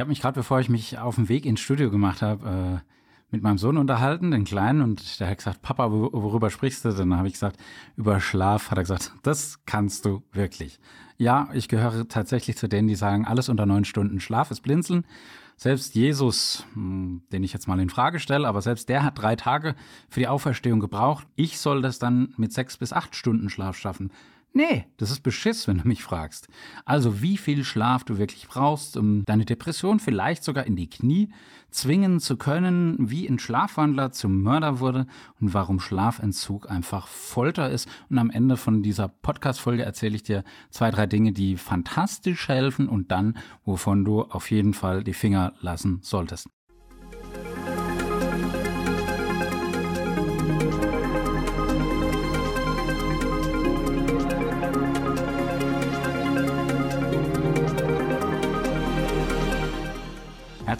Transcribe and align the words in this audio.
Ich 0.00 0.02
habe 0.02 0.08
mich 0.08 0.22
gerade, 0.22 0.40
bevor 0.40 0.60
ich 0.60 0.70
mich 0.70 0.98
auf 0.98 1.16
den 1.16 1.28
Weg 1.28 1.44
ins 1.44 1.60
Studio 1.60 1.90
gemacht 1.90 2.22
habe, 2.22 2.80
äh, 2.80 2.90
mit 3.30 3.42
meinem 3.42 3.58
Sohn 3.58 3.76
unterhalten, 3.76 4.30
den 4.30 4.44
Kleinen, 4.44 4.80
und 4.80 5.20
der 5.20 5.28
hat 5.28 5.36
gesagt, 5.36 5.60
Papa, 5.60 5.90
worüber 5.90 6.48
sprichst 6.48 6.86
du? 6.86 6.92
Dann 6.94 7.18
habe 7.18 7.28
ich 7.28 7.34
gesagt, 7.34 7.58
über 7.98 8.18
Schlaf. 8.18 8.70
Hat 8.70 8.78
er 8.78 8.84
gesagt, 8.84 9.12
das 9.22 9.62
kannst 9.66 10.06
du 10.06 10.22
wirklich. 10.32 10.80
Ja, 11.18 11.50
ich 11.52 11.68
gehöre 11.68 12.08
tatsächlich 12.08 12.56
zu 12.56 12.66
denen, 12.66 12.88
die 12.88 12.94
sagen, 12.94 13.26
alles 13.26 13.50
unter 13.50 13.66
neun 13.66 13.84
Stunden 13.84 14.20
Schlaf 14.20 14.50
ist 14.50 14.62
Blinzeln. 14.62 15.04
Selbst 15.58 15.94
Jesus, 15.94 16.64
hm, 16.72 17.20
den 17.30 17.44
ich 17.44 17.52
jetzt 17.52 17.68
mal 17.68 17.78
in 17.78 17.90
Frage 17.90 18.20
stelle, 18.20 18.48
aber 18.48 18.62
selbst 18.62 18.88
der 18.88 19.02
hat 19.02 19.18
drei 19.18 19.36
Tage 19.36 19.74
für 20.08 20.20
die 20.20 20.28
Auferstehung 20.28 20.80
gebraucht. 20.80 21.26
Ich 21.36 21.58
soll 21.58 21.82
das 21.82 21.98
dann 21.98 22.32
mit 22.38 22.54
sechs 22.54 22.78
bis 22.78 22.94
acht 22.94 23.14
Stunden 23.14 23.50
Schlaf 23.50 23.76
schaffen. 23.76 24.10
Nee, 24.52 24.86
das 24.96 25.12
ist 25.12 25.20
Beschiss, 25.20 25.68
wenn 25.68 25.78
du 25.78 25.86
mich 25.86 26.02
fragst. 26.02 26.48
Also 26.84 27.22
wie 27.22 27.36
viel 27.36 27.62
Schlaf 27.62 28.02
du 28.02 28.18
wirklich 28.18 28.48
brauchst, 28.48 28.96
um 28.96 29.24
deine 29.24 29.44
Depression 29.44 30.00
vielleicht 30.00 30.42
sogar 30.42 30.66
in 30.66 30.74
die 30.74 30.90
Knie 30.90 31.32
zwingen 31.70 32.18
zu 32.18 32.36
können, 32.36 32.96
wie 32.98 33.28
ein 33.28 33.38
Schlafwandler 33.38 34.10
zum 34.10 34.42
Mörder 34.42 34.80
wurde 34.80 35.06
und 35.40 35.54
warum 35.54 35.78
Schlafentzug 35.78 36.68
einfach 36.68 37.06
Folter 37.06 37.70
ist. 37.70 37.88
Und 38.08 38.18
am 38.18 38.30
Ende 38.30 38.56
von 38.56 38.82
dieser 38.82 39.06
Podcast-Folge 39.06 39.84
erzähle 39.84 40.16
ich 40.16 40.24
dir 40.24 40.42
zwei, 40.70 40.90
drei 40.90 41.06
Dinge, 41.06 41.32
die 41.32 41.56
fantastisch 41.56 42.48
helfen 42.48 42.88
und 42.88 43.12
dann, 43.12 43.38
wovon 43.64 44.04
du 44.04 44.22
auf 44.22 44.50
jeden 44.50 44.74
Fall 44.74 45.04
die 45.04 45.14
Finger 45.14 45.52
lassen 45.60 46.00
solltest. 46.02 46.48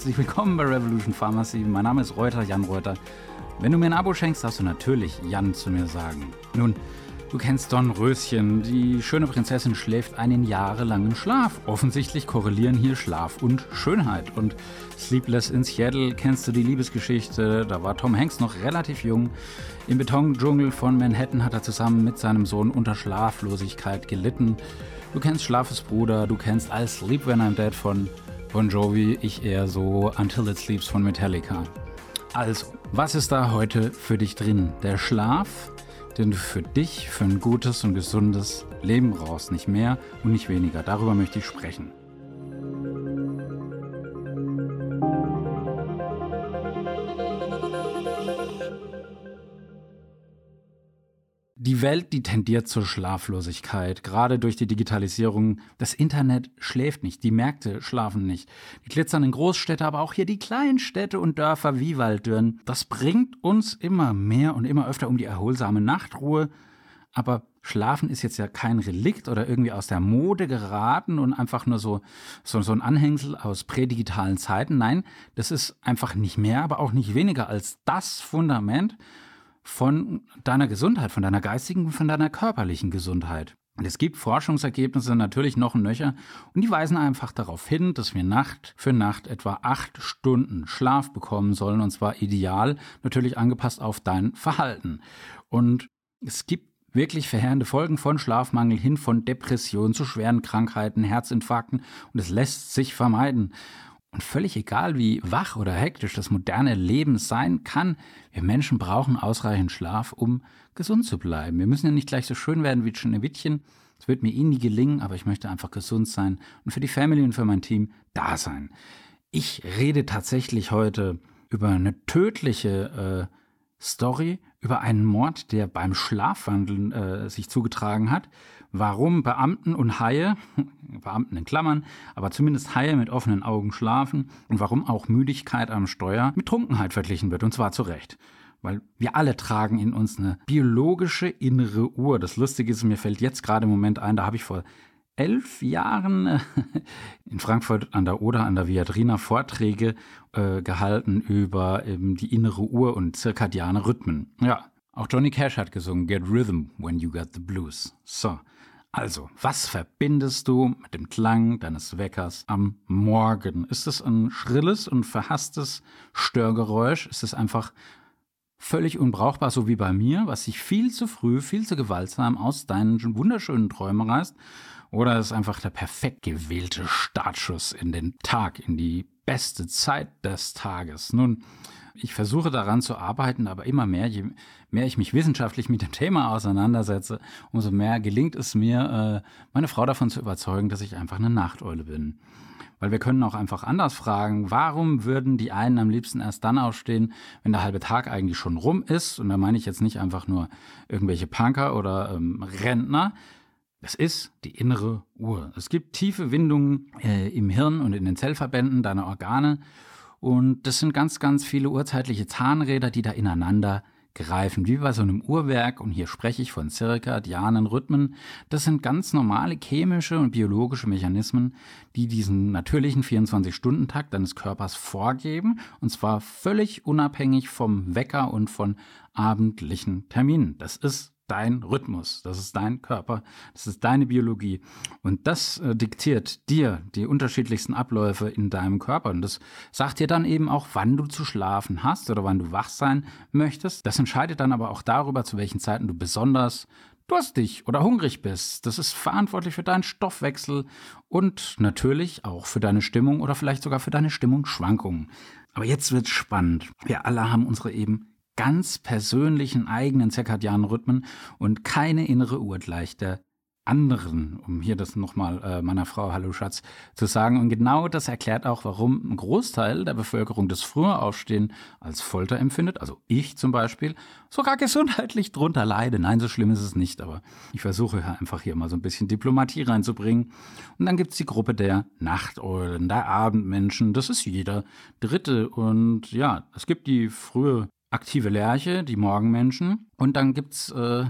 Herzlich 0.01 0.17
willkommen 0.17 0.57
bei 0.57 0.65
Revolution 0.65 1.13
Pharmacy. 1.13 1.59
Mein 1.59 1.85
Name 1.85 2.01
ist 2.01 2.17
Reuter, 2.17 2.43
Jan 2.43 2.65
Reuter. 2.65 2.95
Wenn 3.59 3.71
du 3.71 3.77
mir 3.77 3.85
ein 3.85 3.93
Abo 3.93 4.15
schenkst, 4.15 4.43
darfst 4.43 4.59
du 4.59 4.65
natürlich 4.65 5.21
Jan 5.29 5.53
zu 5.53 5.69
mir 5.69 5.85
sagen. 5.85 6.33
Nun, 6.57 6.75
du 7.31 7.37
kennst 7.37 7.71
Don 7.71 7.91
Röschen. 7.91 8.63
Die 8.63 9.03
schöne 9.03 9.27
Prinzessin 9.27 9.75
schläft 9.75 10.19
einen 10.19 10.45
jahrelangen 10.45 11.15
Schlaf. 11.15 11.61
Offensichtlich 11.67 12.27
korrelieren 12.27 12.77
hier 12.77 12.97
Schlaf 12.97 13.43
und 13.43 13.67
Schönheit. 13.75 14.35
Und 14.39 14.57
Sleepless 14.99 15.51
in 15.51 15.65
Seattle 15.65 16.15
kennst 16.15 16.49
du 16.49 16.53
die 16.53 16.63
Liebesgeschichte. 16.63 17.67
Da 17.67 17.83
war 17.83 17.95
Tom 17.95 18.17
Hanks 18.17 18.41
noch 18.41 18.55
relativ 18.65 19.05
jung. 19.05 19.29
Im 19.87 19.99
Betondschungel 19.99 20.73
von 20.73 20.97
Manhattan 20.97 21.45
hat 21.45 21.53
er 21.53 21.63
zusammen 21.63 22.05
mit 22.05 22.17
seinem 22.17 22.47
Sohn 22.47 22.71
unter 22.71 22.95
Schlaflosigkeit 22.95 24.09
gelitten. 24.09 24.57
Du 25.13 25.21
kennst 25.21 25.45
Schlafes 25.45 25.83
Bruder, 25.83 26.27
du 26.27 26.37
kennst 26.37 26.73
I'll 26.73 26.87
Sleep 26.87 27.27
When 27.27 27.43
I'm 27.43 27.55
Dead 27.55 27.75
von 27.75 28.09
Bon 28.53 28.69
Jovi, 28.69 29.17
ich 29.23 29.45
eher 29.45 29.69
so 29.69 30.11
Until 30.19 30.49
It 30.49 30.59
Sleeps 30.59 30.89
von 30.89 31.05
Metallica. 31.05 31.63
Also, 32.33 32.67
was 32.91 33.15
ist 33.15 33.31
da 33.31 33.53
heute 33.53 33.93
für 33.93 34.19
dich 34.19 34.35
drin? 34.35 34.73
Der 34.83 34.99
Schlaf, 34.99 35.71
den 36.19 36.33
du 36.33 36.37
für 36.37 36.61
dich, 36.61 37.09
für 37.09 37.23
ein 37.23 37.39
gutes 37.39 37.85
und 37.85 37.95
gesundes 37.95 38.67
Leben 38.83 39.13
brauchst. 39.13 39.53
Nicht 39.53 39.69
mehr 39.69 39.99
und 40.25 40.33
nicht 40.33 40.49
weniger. 40.49 40.83
Darüber 40.83 41.15
möchte 41.15 41.39
ich 41.39 41.47
sprechen. 41.47 41.93
Die 51.63 51.83
Welt, 51.83 52.15
die 52.15 52.23
tendiert 52.23 52.69
zur 52.69 52.87
Schlaflosigkeit, 52.87 54.03
gerade 54.03 54.39
durch 54.39 54.57
die 54.57 54.67
Digitalisierung. 54.67 55.61
Das 55.77 55.93
Internet 55.93 56.51
schläft 56.57 57.03
nicht, 57.03 57.23
die 57.23 57.31
Märkte 57.31 57.83
schlafen 57.83 58.27
nicht. 58.27 58.49
Die 58.87 58.89
glitzernden 58.89 59.31
Großstädte, 59.31 59.85
aber 59.85 60.01
auch 60.01 60.15
hier 60.15 60.25
die 60.25 60.39
kleinen 60.39 60.79
Städte 60.79 61.21
und 61.21 61.39
Dörfer 61.39 61.79
wie 61.79 61.99
Walddürren. 61.99 62.63
Das 62.65 62.87
bringt 62.87 63.45
uns 63.45 63.75
immer 63.75 64.15
mehr 64.15 64.57
und 64.57 64.65
immer 64.65 64.89
öfter 64.89 65.07
um 65.07 65.19
die 65.19 65.27
erholsame 65.27 65.83
Nachtruhe. 65.83 66.49
Aber 67.13 67.43
Schlafen 67.61 68.09
ist 68.09 68.23
jetzt 68.23 68.39
ja 68.39 68.49
kein 68.49 68.79
Relikt 68.79 69.29
oder 69.29 69.47
irgendwie 69.47 69.73
aus 69.73 69.87
der 69.87 70.01
Mode 70.01 70.47
geraten 70.47 71.19
und 71.19 71.35
einfach 71.35 71.67
nur 71.67 71.79
so, 71.79 72.01
so, 72.43 72.63
so 72.63 72.73
ein 72.73 72.81
Anhängsel 72.81 73.37
aus 73.37 73.65
prädigitalen 73.65 74.39
Zeiten. 74.39 74.79
Nein, 74.79 75.05
das 75.35 75.51
ist 75.51 75.77
einfach 75.83 76.15
nicht 76.15 76.39
mehr, 76.39 76.65
aber 76.65 76.81
auch 76.81 76.93
nicht 76.93 77.13
weniger 77.13 77.51
als 77.51 77.81
das 77.85 78.23
Fundament, 78.23 78.97
von 79.63 80.23
deiner 80.45 80.69
Gesundheit, 80.69 81.13
von 81.13 81.23
deiner 81.23 81.41
geistigen, 81.41 81.91
von 81.91 82.09
deiner 82.09 82.31
körperlichen 82.31 82.91
Gesundheit. 82.91 83.57
Und 83.77 83.87
es 83.87 83.99
gibt 83.99 84.17
Forschungsergebnisse 84.17 85.15
natürlich 85.15 85.57
noch 85.57 85.75
nöcher 85.75 86.15
und 86.55 86.63
die 86.63 86.71
weisen 86.71 86.97
einfach 86.97 87.33
darauf 87.33 87.67
hin, 87.67 87.95
dass 87.95 88.15
wir 88.15 88.23
Nacht 88.23 88.75
für 88.77 88.93
Nacht 88.93 89.27
etwa 89.27 89.61
acht 89.63 90.03
Stunden 90.03 90.67
Schlaf 90.67 91.13
bekommen 91.13 91.55
sollen 91.55 91.81
und 91.81 91.91
zwar 91.91 92.21
ideal, 92.21 92.77
natürlich 93.03 93.39
angepasst 93.39 93.81
auf 93.81 94.01
dein 94.01 94.35
Verhalten. 94.35 95.01
Und 95.49 95.89
es 96.21 96.47
gibt 96.47 96.71
wirklich 96.93 97.29
verheerende 97.29 97.65
Folgen 97.65 97.97
von 97.97 98.19
Schlafmangel 98.19 98.79
hin 98.79 98.97
von 98.97 99.25
Depressionen 99.25 99.95
zu 99.95 100.05
schweren 100.05 100.43
Krankheiten, 100.43 101.05
Herzinfarkten 101.05 101.83
und 102.13 102.21
es 102.21 102.29
lässt 102.29 102.75
sich 102.75 102.95
vermeiden. 102.95 103.55
Und 104.13 104.25
völlig 104.25 104.57
egal, 104.57 104.99
wie 104.99 105.21
wach 105.25 105.57
oder 105.57 105.73
hektisch 105.73 106.15
das 106.15 106.31
moderne 106.31 106.75
Leben 106.75 107.17
sein 107.17 107.63
kann, 107.63 107.97
wir 108.33 108.43
Menschen 108.43 108.79
brauchen 108.79 109.17
ausreichend 109.17 109.71
Schlaf, 109.71 110.13
um 110.13 110.43
gesund 110.75 111.05
zu 111.05 111.19
bleiben. 111.19 111.59
Wir 111.59 111.67
müssen 111.67 111.87
ja 111.87 111.93
nicht 111.93 112.09
gleich 112.09 112.27
so 112.27 112.35
schön 112.35 112.63
werden 112.63 112.85
wie 112.85 112.95
Schneewittchen. 112.95 113.63
Es 113.99 114.09
wird 114.09 114.23
mir 114.23 114.33
eh 114.33 114.43
nie 114.43 114.59
gelingen, 114.59 115.01
aber 115.01 115.15
ich 115.15 115.27
möchte 115.27 115.49
einfach 115.49 115.71
gesund 115.71 116.09
sein 116.09 116.41
und 116.65 116.73
für 116.73 116.81
die 116.81 116.89
Family 116.89 117.23
und 117.23 117.35
für 117.35 117.45
mein 117.45 117.63
Team 117.63 117.93
da 118.13 118.37
sein. 118.37 118.71
Ich 119.31 119.63
rede 119.79 120.07
tatsächlich 120.07 120.73
heute 120.73 121.21
über 121.49 121.69
eine 121.69 122.05
tödliche 122.07 123.29
äh, 123.31 123.37
Story, 123.81 124.41
über 124.61 124.81
einen 124.81 125.05
Mord, 125.05 125.53
der 125.53 125.67
beim 125.67 125.95
Schlafwandeln 125.95 126.93
äh, 126.93 127.31
sich 127.31 127.49
zugetragen 127.49 128.11
hat 128.11 128.29
warum 128.73 129.23
Beamten 129.23 129.75
und 129.75 130.01
Haie, 130.01 130.37
Beamten 130.83 131.37
in 131.37 131.45
Klammern, 131.45 131.85
aber 132.15 132.31
zumindest 132.31 132.75
Haie 132.75 132.97
mit 132.97 133.11
offenen 133.11 133.43
Augen 133.43 133.73
schlafen 133.73 134.31
und 134.49 134.61
warum 134.61 134.87
auch 134.87 135.09
Müdigkeit 135.09 135.71
am 135.71 135.87
Steuer 135.87 136.33
mit 136.37 136.47
Trunkenheit 136.47 136.93
verglichen 136.93 137.31
wird, 137.31 137.43
und 137.43 137.53
zwar 137.53 137.73
zu 137.73 137.83
Recht. 137.83 138.19
Weil 138.63 138.83
wir 138.99 139.17
alle 139.17 139.37
tragen 139.37 139.79
in 139.79 139.95
uns 139.95 140.19
eine 140.19 140.39
biologische 140.47 141.29
innere 141.29 141.91
Uhr. 141.97 142.19
Das 142.19 142.37
Lustige 142.37 142.73
ist, 142.73 142.85
mir 142.85 142.99
fällt 142.99 143.21
jetzt 143.21 143.43
gerade 143.43 143.65
im 143.65 143.71
Moment 143.71 143.99
ein, 143.99 144.17
da 144.17 144.27
habe 144.27 144.37
ich 144.37 144.45
vor 144.45 144.65
elf 145.17 145.63
Jahren 145.63 146.27
äh, 146.27 146.39
in 147.27 147.39
Frankfurt 147.39 147.93
an 147.93 148.05
der 148.05 148.23
Oder, 148.23 148.45
an 148.45 148.55
der 148.55 148.67
Viadrina 148.67 149.19
Vorträge 149.19 149.95
äh, 150.33 150.63
gehalten 150.63 151.21
über 151.21 151.87
eben 151.87 152.17
die 152.17 152.35
innere 152.35 152.63
Uhr 152.63 152.97
und 152.97 153.17
zirkadiane 153.17 153.87
Rhythmen. 153.87 154.35
Ja, 154.41 154.65
auch 154.93 155.07
Johnny 155.11 155.31
Cash 155.31 155.57
hat 155.57 155.73
gesungen 155.73 156.07
Get 156.07 156.29
Rhythm 156.29 156.71
When 156.79 156.99
You 156.99 157.11
Got 157.11 157.35
the 157.35 157.41
Blues. 157.41 157.95
So, 158.05 158.41
also, 158.93 159.31
was 159.41 159.69
verbindest 159.69 160.49
du 160.49 160.75
mit 160.83 160.95
dem 160.95 161.09
Klang 161.09 161.61
deines 161.61 161.97
Weckers 161.97 162.45
am 162.49 162.77
Morgen? 162.87 163.65
Ist 163.67 163.87
es 163.87 164.03
ein 164.03 164.33
schrilles 164.33 164.89
und 164.89 165.05
verhasstes 165.05 165.83
Störgeräusch? 166.13 167.07
Ist 167.07 167.23
es 167.23 167.33
einfach 167.33 167.73
völlig 168.59 168.99
unbrauchbar, 168.99 169.53
so 169.53 169.69
wie 169.69 169.77
bei 169.77 169.93
mir, 169.93 170.25
was 170.27 170.45
sich 170.45 170.61
viel 170.61 170.91
zu 170.91 171.07
früh, 171.07 171.41
viel 171.41 171.67
zu 171.67 171.77
gewaltsam 171.77 172.37
aus 172.37 172.67
deinen 172.67 173.17
wunderschönen 173.17 173.71
Träumen 173.71 174.11
reißt? 174.11 174.35
Oder 174.91 175.21
ist 175.21 175.27
es 175.27 175.33
einfach 175.33 175.61
der 175.61 175.71
perfekt 175.71 176.23
gewählte 176.23 176.85
Startschuss 176.89 177.71
in 177.71 177.93
den 177.93 178.19
Tag, 178.25 178.59
in 178.59 178.77
die 178.77 179.09
beste 179.25 179.69
Zeit 179.69 180.09
des 180.25 180.53
Tages? 180.53 181.13
Nun, 181.13 181.45
ich 181.95 182.15
versuche 182.15 182.51
daran 182.51 182.83
zu 182.83 182.97
arbeiten, 182.97 183.47
aber 183.47 183.67
immer 183.67 183.87
mehr, 183.87 184.07
je 184.07 184.25
mehr 184.71 184.87
ich 184.87 184.99
mich 184.99 185.15
wissenschaftlich 185.15 185.69
mit 185.69 185.83
dem 185.83 185.93
Thema 185.93 186.31
auseinandersetze, 186.31 187.21
umso 187.53 187.71
mehr 187.71 188.01
gelingt 188.01 188.37
es 188.37 188.55
mir, 188.55 189.23
äh, 189.25 189.29
meine 189.53 189.69
Frau 189.69 189.87
davon 189.87 190.11
zu 190.11 190.21
überzeugen, 190.21 190.69
dass 190.69 190.81
ich 190.81 190.97
einfach 190.97 191.19
eine 191.19 191.31
Nachteule 191.31 191.85
bin. 191.85 192.19
Weil 192.81 192.91
wir 192.91 192.99
können 192.99 193.23
auch 193.23 193.35
einfach 193.35 193.63
anders 193.63 193.93
fragen, 193.93 194.51
warum 194.51 195.05
würden 195.05 195.37
die 195.37 195.53
einen 195.53 195.79
am 195.79 195.91
liebsten 195.91 196.21
erst 196.21 196.45
dann 196.45 196.59
aufstehen, 196.59 197.13
wenn 197.43 197.53
der 197.53 197.63
halbe 197.63 197.79
Tag 197.79 198.11
eigentlich 198.11 198.39
schon 198.39 198.57
rum 198.57 198.83
ist? 198.83 199.19
Und 199.19 199.29
da 199.29 199.37
meine 199.37 199.59
ich 199.59 199.67
jetzt 199.67 199.83
nicht 199.83 200.01
einfach 200.01 200.27
nur 200.27 200.49
irgendwelche 200.89 201.27
Punker 201.27 201.77
oder 201.77 202.15
ähm, 202.15 202.43
Rentner. 202.43 203.13
Das 203.83 203.95
ist 203.95 204.33
die 204.45 204.51
innere 204.51 205.05
Uhr. 205.15 205.53
Es 205.57 205.69
gibt 205.69 205.95
tiefe 205.95 206.31
Windungen 206.31 206.91
äh, 207.03 207.29
im 207.29 207.51
Hirn 207.51 207.81
und 207.81 207.93
in 207.93 208.07
den 208.07 208.17
Zellverbänden 208.17 208.83
deiner 208.83 209.07
Organe. 209.07 209.59
Und 210.21 210.67
das 210.67 210.79
sind 210.79 210.93
ganz, 210.93 211.19
ganz 211.19 211.45
viele 211.45 211.71
urzeitliche 211.71 212.27
Zahnräder, 212.27 212.91
die 212.91 213.03
da 213.03 213.11
ineinander 213.11 213.83
greifen, 214.15 214.67
wie 214.67 214.77
bei 214.77 214.93
so 214.93 215.03
einem 215.03 215.23
Uhrwerk. 215.23 215.81
Und 215.81 215.93
hier 215.93 216.07
spreche 216.07 216.43
ich 216.43 216.53
von 216.53 216.69
zirkadianen 216.69 217.67
Rhythmen. 217.67 218.15
Das 218.49 218.65
sind 218.65 218.83
ganz 218.83 219.13
normale 219.13 219.57
chemische 219.63 220.19
und 220.19 220.33
biologische 220.33 220.89
Mechanismen, 220.89 221.55
die 221.97 222.07
diesen 222.07 222.53
natürlichen 222.53 223.03
24-Stunden-Takt 223.03 224.13
deines 224.13 224.35
Körpers 224.35 224.75
vorgeben. 224.75 225.61
Und 225.81 225.91
zwar 225.91 226.21
völlig 226.21 226.85
unabhängig 226.85 227.49
vom 227.49 227.95
Wecker 227.95 228.33
und 228.33 228.51
von 228.51 228.77
abendlichen 229.15 230.09
Terminen. 230.09 230.59
Das 230.59 230.77
ist 230.77 231.13
dein 231.31 231.63
Rhythmus, 231.63 232.23
das 232.23 232.39
ist 232.39 232.57
dein 232.57 232.83
Körper, 232.83 233.23
das 233.53 233.67
ist 233.67 233.85
deine 233.85 234.07
Biologie. 234.07 234.61
Und 235.03 235.27
das 235.27 235.59
äh, 235.59 235.77
diktiert 235.77 236.49
dir 236.49 236.83
die 236.95 237.07
unterschiedlichsten 237.07 237.75
Abläufe 237.75 238.29
in 238.29 238.51
deinem 238.51 238.79
Körper. 238.79 239.11
Und 239.11 239.23
das 239.23 239.41
sagt 239.73 240.01
dir 240.01 240.07
dann 240.07 240.25
eben 240.25 240.49
auch, 240.49 240.69
wann 240.73 240.97
du 240.97 241.07
zu 241.07 241.25
schlafen 241.25 241.83
hast 241.83 242.11
oder 242.11 242.25
wann 242.25 242.39
du 242.39 242.53
wach 242.53 242.69
sein 242.69 243.07
möchtest. 243.33 243.87
Das 243.87 243.99
entscheidet 243.99 244.41
dann 244.41 244.53
aber 244.53 244.71
auch 244.71 244.83
darüber, 244.83 245.25
zu 245.25 245.37
welchen 245.37 245.61
Zeiten 245.61 245.87
du 245.87 245.95
besonders 245.95 246.67
durstig 247.07 247.67
oder 247.67 247.83
hungrig 247.83 248.23
bist. 248.23 248.67
Das 248.67 248.79
ist 248.79 248.93
verantwortlich 248.93 249.55
für 249.55 249.65
deinen 249.65 249.83
Stoffwechsel 249.83 250.67
und 251.09 251.57
natürlich 251.59 252.25
auch 252.25 252.47
für 252.47 252.61
deine 252.61 252.83
Stimmung 252.83 253.21
oder 253.21 253.35
vielleicht 253.35 253.63
sogar 253.63 253.81
für 253.81 253.91
deine 253.91 254.11
Stimmungsschwankungen. 254.11 255.11
Aber 255.53 255.65
jetzt 255.65 255.91
wird's 255.91 256.11
spannend. 256.11 256.71
Wir 256.85 257.07
alle 257.07 257.33
haben 257.33 257.47
unsere 257.47 257.73
eben 257.73 258.10
ganz 258.41 258.79
persönlichen 258.79 259.69
eigenen 259.69 260.11
zirkadianen 260.11 260.65
Rhythmen 260.65 261.05
und 261.37 261.63
keine 261.63 262.09
innere 262.09 262.41
Uhr 262.41 262.59
gleich 262.59 262.97
der 262.97 263.21
anderen, 263.67 264.41
um 264.47 264.63
hier 264.63 264.77
das 264.77 264.97
nochmal 264.97 265.43
äh, 265.45 265.61
meiner 265.61 265.85
Frau 265.85 266.11
Hallo 266.11 266.33
Schatz 266.33 266.63
zu 266.95 267.05
sagen. 267.05 267.39
Und 267.39 267.51
genau 267.51 267.87
das 267.89 268.09
erklärt 268.09 268.47
auch, 268.47 268.65
warum 268.65 269.13
ein 269.13 269.17
Großteil 269.19 269.85
der 269.85 269.93
Bevölkerung 269.93 270.49
das 270.49 270.63
frühe 270.63 270.99
Aufstehen 270.99 271.53
als 271.81 272.01
Folter 272.01 272.39
empfindet, 272.39 272.81
also 272.81 273.03
ich 273.09 273.37
zum 273.37 273.53
Beispiel, 273.53 273.95
sogar 274.31 274.57
gesundheitlich 274.57 275.33
drunter 275.33 275.67
leide. 275.67 275.99
Nein, 275.99 276.19
so 276.19 276.27
schlimm 276.27 276.51
ist 276.51 276.63
es 276.63 276.75
nicht, 276.75 277.03
aber 277.03 277.21
ich 277.53 277.61
versuche 277.61 278.17
einfach 278.19 278.41
hier 278.41 278.57
mal 278.57 278.71
so 278.71 278.77
ein 278.77 278.83
bisschen 278.83 279.07
Diplomatie 279.07 279.65
reinzubringen. 279.65 280.33
Und 280.79 280.87
dann 280.87 280.97
gibt 280.97 281.11
es 281.11 281.19
die 281.19 281.27
Gruppe 281.27 281.53
der 281.53 281.85
Nachteulen, 281.99 282.89
der 282.89 283.07
Abendmenschen, 283.07 283.93
das 283.93 284.09
ist 284.09 284.25
jeder 284.25 284.65
Dritte. 285.01 285.51
Und 285.51 286.11
ja, 286.11 286.49
es 286.57 286.65
gibt 286.65 286.87
die 286.87 287.11
frühe 287.11 287.69
aktive 287.91 288.29
Lerche, 288.29 288.85
die 288.85 288.97
Morgenmenschen. 288.97 289.91
Und 289.97 290.17
dann 290.17 290.33
gibt's 290.33 290.71
äh, 290.71 291.05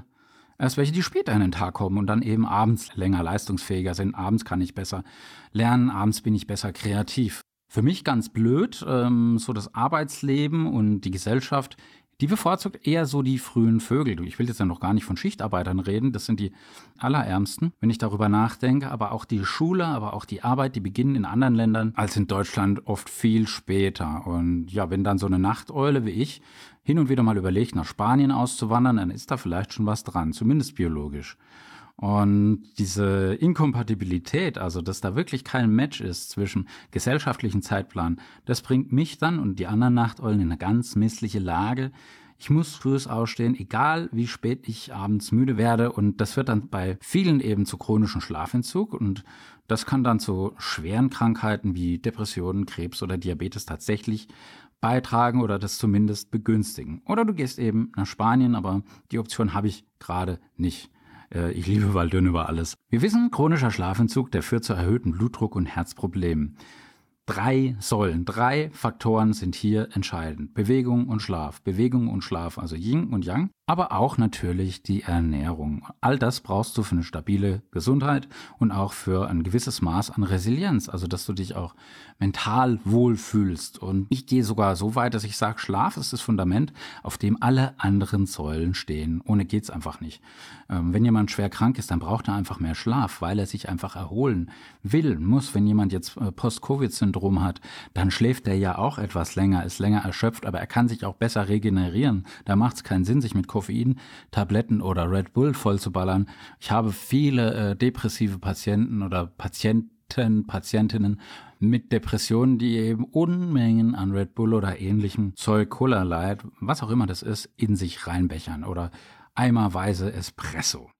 erst 0.58 0.76
welche, 0.76 0.92
die 0.92 1.02
später 1.02 1.32
in 1.32 1.40
den 1.40 1.52
Tag 1.52 1.74
kommen 1.74 1.98
und 1.98 2.06
dann 2.06 2.22
eben 2.22 2.46
abends 2.46 2.94
länger 2.96 3.22
leistungsfähiger 3.22 3.94
sind. 3.94 4.14
Abends 4.14 4.44
kann 4.44 4.60
ich 4.60 4.74
besser 4.74 5.04
lernen, 5.52 5.90
abends 5.90 6.22
bin 6.22 6.34
ich 6.34 6.46
besser 6.46 6.72
kreativ. 6.72 7.42
Für 7.68 7.82
mich 7.82 8.02
ganz 8.02 8.30
blöd, 8.30 8.84
ähm, 8.88 9.38
so 9.38 9.52
das 9.52 9.74
Arbeitsleben 9.74 10.66
und 10.66 11.02
die 11.02 11.12
Gesellschaft 11.12 11.76
die 12.20 12.26
bevorzugt 12.26 12.86
eher 12.86 13.06
so 13.06 13.22
die 13.22 13.38
frühen 13.38 13.80
Vögel. 13.80 14.20
Ich 14.26 14.38
will 14.38 14.46
jetzt 14.46 14.60
ja 14.60 14.66
noch 14.66 14.80
gar 14.80 14.92
nicht 14.92 15.04
von 15.04 15.16
Schichtarbeitern 15.16 15.80
reden, 15.80 16.12
das 16.12 16.26
sind 16.26 16.40
die 16.40 16.52
allerärmsten, 16.98 17.72
wenn 17.80 17.90
ich 17.90 17.98
darüber 17.98 18.28
nachdenke. 18.28 18.90
Aber 18.90 19.12
auch 19.12 19.24
die 19.24 19.44
Schule, 19.44 19.86
aber 19.86 20.14
auch 20.14 20.24
die 20.24 20.42
Arbeit, 20.42 20.76
die 20.76 20.80
beginnen 20.80 21.16
in 21.16 21.24
anderen 21.24 21.54
Ländern 21.54 21.92
als 21.96 22.16
in 22.16 22.26
Deutschland 22.26 22.86
oft 22.86 23.08
viel 23.08 23.46
später. 23.46 24.26
Und 24.26 24.68
ja, 24.70 24.90
wenn 24.90 25.04
dann 25.04 25.18
so 25.18 25.26
eine 25.26 25.38
Nachteule 25.38 26.04
wie 26.04 26.10
ich 26.10 26.42
hin 26.82 26.98
und 26.98 27.08
wieder 27.08 27.22
mal 27.22 27.36
überlegt, 27.36 27.74
nach 27.74 27.86
Spanien 27.86 28.32
auszuwandern, 28.32 28.96
dann 28.96 29.10
ist 29.10 29.30
da 29.30 29.36
vielleicht 29.36 29.72
schon 29.72 29.86
was 29.86 30.04
dran, 30.04 30.32
zumindest 30.32 30.74
biologisch. 30.74 31.36
Und 32.00 32.62
diese 32.78 33.34
Inkompatibilität, 33.34 34.56
also 34.56 34.80
dass 34.80 35.02
da 35.02 35.16
wirklich 35.16 35.44
kein 35.44 35.70
Match 35.70 36.00
ist 36.00 36.30
zwischen 36.30 36.66
gesellschaftlichen 36.92 37.60
Zeitplan, 37.60 38.22
das 38.46 38.62
bringt 38.62 38.90
mich 38.90 39.18
dann 39.18 39.38
und 39.38 39.58
die 39.58 39.66
anderen 39.66 39.92
Nachteulen 39.92 40.40
in 40.40 40.46
eine 40.46 40.56
ganz 40.56 40.96
missliche 40.96 41.40
Lage. 41.40 41.92
Ich 42.38 42.48
muss 42.48 42.74
frühes 42.74 43.06
ausstehen, 43.06 43.54
egal 43.54 44.08
wie 44.12 44.26
spät 44.26 44.66
ich 44.66 44.94
abends 44.94 45.30
müde 45.30 45.58
werde. 45.58 45.92
Und 45.92 46.22
das 46.22 46.32
führt 46.32 46.48
dann 46.48 46.70
bei 46.70 46.96
vielen 47.02 47.38
eben 47.40 47.66
zu 47.66 47.76
chronischem 47.76 48.22
Schlafentzug. 48.22 48.94
Und 48.94 49.22
das 49.66 49.84
kann 49.84 50.02
dann 50.02 50.20
zu 50.20 50.54
schweren 50.56 51.10
Krankheiten 51.10 51.74
wie 51.74 51.98
Depressionen, 51.98 52.64
Krebs 52.64 53.02
oder 53.02 53.18
Diabetes 53.18 53.66
tatsächlich 53.66 54.26
beitragen 54.80 55.42
oder 55.42 55.58
das 55.58 55.76
zumindest 55.76 56.30
begünstigen. 56.30 57.02
Oder 57.04 57.26
du 57.26 57.34
gehst 57.34 57.58
eben 57.58 57.92
nach 57.94 58.06
Spanien, 58.06 58.54
aber 58.54 58.84
die 59.12 59.18
Option 59.18 59.52
habe 59.52 59.68
ich 59.68 59.84
gerade 59.98 60.40
nicht. 60.56 60.90
Äh, 61.34 61.52
ich 61.52 61.66
liebe 61.66 61.94
Waldön 61.94 62.26
über 62.26 62.48
alles. 62.48 62.76
Wir 62.88 63.02
wissen, 63.02 63.30
chronischer 63.30 63.70
Schlafentzug, 63.70 64.30
der 64.30 64.42
führt 64.42 64.64
zu 64.64 64.72
erhöhtem 64.72 65.12
Blutdruck 65.12 65.56
und 65.56 65.66
Herzproblemen. 65.66 66.56
Drei 67.26 67.76
Säulen, 67.78 68.24
drei 68.24 68.70
Faktoren 68.72 69.34
sind 69.34 69.54
hier 69.54 69.90
entscheidend. 69.92 70.52
Bewegung 70.52 71.08
und 71.08 71.20
Schlaf. 71.22 71.62
Bewegung 71.62 72.08
und 72.08 72.22
Schlaf, 72.24 72.58
also 72.58 72.74
Yin 72.74 73.10
und 73.10 73.24
Yang 73.24 73.50
aber 73.70 73.92
auch 73.92 74.18
natürlich 74.18 74.82
die 74.82 75.04
Ernährung. 75.04 75.86
All 76.00 76.18
das 76.18 76.40
brauchst 76.40 76.76
du 76.76 76.82
für 76.82 76.96
eine 76.96 77.04
stabile 77.04 77.62
Gesundheit 77.70 78.28
und 78.58 78.72
auch 78.72 78.92
für 78.92 79.28
ein 79.28 79.44
gewisses 79.44 79.80
Maß 79.80 80.10
an 80.10 80.24
Resilienz, 80.24 80.88
also 80.88 81.06
dass 81.06 81.24
du 81.24 81.32
dich 81.32 81.54
auch 81.54 81.76
mental 82.18 82.80
wohlfühlst. 82.84 83.78
Und 83.78 84.08
ich 84.10 84.26
gehe 84.26 84.42
sogar 84.42 84.74
so 84.74 84.96
weit, 84.96 85.14
dass 85.14 85.22
ich 85.22 85.36
sage, 85.36 85.60
Schlaf 85.60 85.96
ist 85.98 86.12
das 86.12 86.20
Fundament, 86.20 86.72
auf 87.04 87.16
dem 87.16 87.40
alle 87.40 87.74
anderen 87.78 88.26
Säulen 88.26 88.74
stehen. 88.74 89.22
Ohne 89.24 89.44
geht's 89.44 89.70
einfach 89.70 90.00
nicht. 90.00 90.20
Ähm, 90.68 90.92
wenn 90.92 91.04
jemand 91.04 91.30
schwer 91.30 91.48
krank 91.48 91.78
ist, 91.78 91.92
dann 91.92 92.00
braucht 92.00 92.26
er 92.26 92.34
einfach 92.34 92.58
mehr 92.58 92.74
Schlaf, 92.74 93.22
weil 93.22 93.38
er 93.38 93.46
sich 93.46 93.68
einfach 93.68 93.94
erholen 93.94 94.50
will, 94.82 95.16
muss. 95.20 95.54
Wenn 95.54 95.68
jemand 95.68 95.92
jetzt 95.92 96.16
äh, 96.16 96.32
Post-Covid-Syndrom 96.32 97.40
hat, 97.40 97.60
dann 97.94 98.10
schläft 98.10 98.48
er 98.48 98.56
ja 98.56 98.78
auch 98.78 98.98
etwas 98.98 99.36
länger, 99.36 99.64
ist 99.64 99.78
länger 99.78 100.00
erschöpft, 100.00 100.44
aber 100.44 100.58
er 100.58 100.66
kann 100.66 100.88
sich 100.88 101.04
auch 101.04 101.14
besser 101.14 101.48
regenerieren. 101.48 102.26
Da 102.46 102.56
macht 102.56 102.76
es 102.76 102.84
keinen 102.84 103.04
Sinn, 103.04 103.20
sich 103.20 103.36
mit 103.36 103.46
Covid 103.46 103.59
Koffeintabletten 103.60 104.80
oder 104.80 105.10
Red 105.10 105.34
Bull 105.34 105.52
vollzuballern. 105.52 106.28
Ich 106.58 106.70
habe 106.70 106.92
viele 106.92 107.72
äh, 107.72 107.76
depressive 107.76 108.38
Patienten 108.38 109.02
oder 109.02 109.26
Patienten, 109.26 110.46
Patientinnen 110.46 111.20
mit 111.58 111.92
Depressionen, 111.92 112.58
die 112.58 112.78
eben 112.78 113.04
Unmengen 113.04 113.94
an 113.94 114.12
Red 114.12 114.34
Bull 114.34 114.54
oder 114.54 114.80
ähnlichem 114.80 115.36
Zeug, 115.36 115.68
Cola 115.68 116.02
Light, 116.02 116.42
was 116.60 116.82
auch 116.82 116.90
immer 116.90 117.06
das 117.06 117.22
ist, 117.22 117.50
in 117.56 117.76
sich 117.76 118.06
reinbechern 118.06 118.64
oder 118.64 118.90
eimerweise 119.34 120.12
Espresso. 120.12 120.90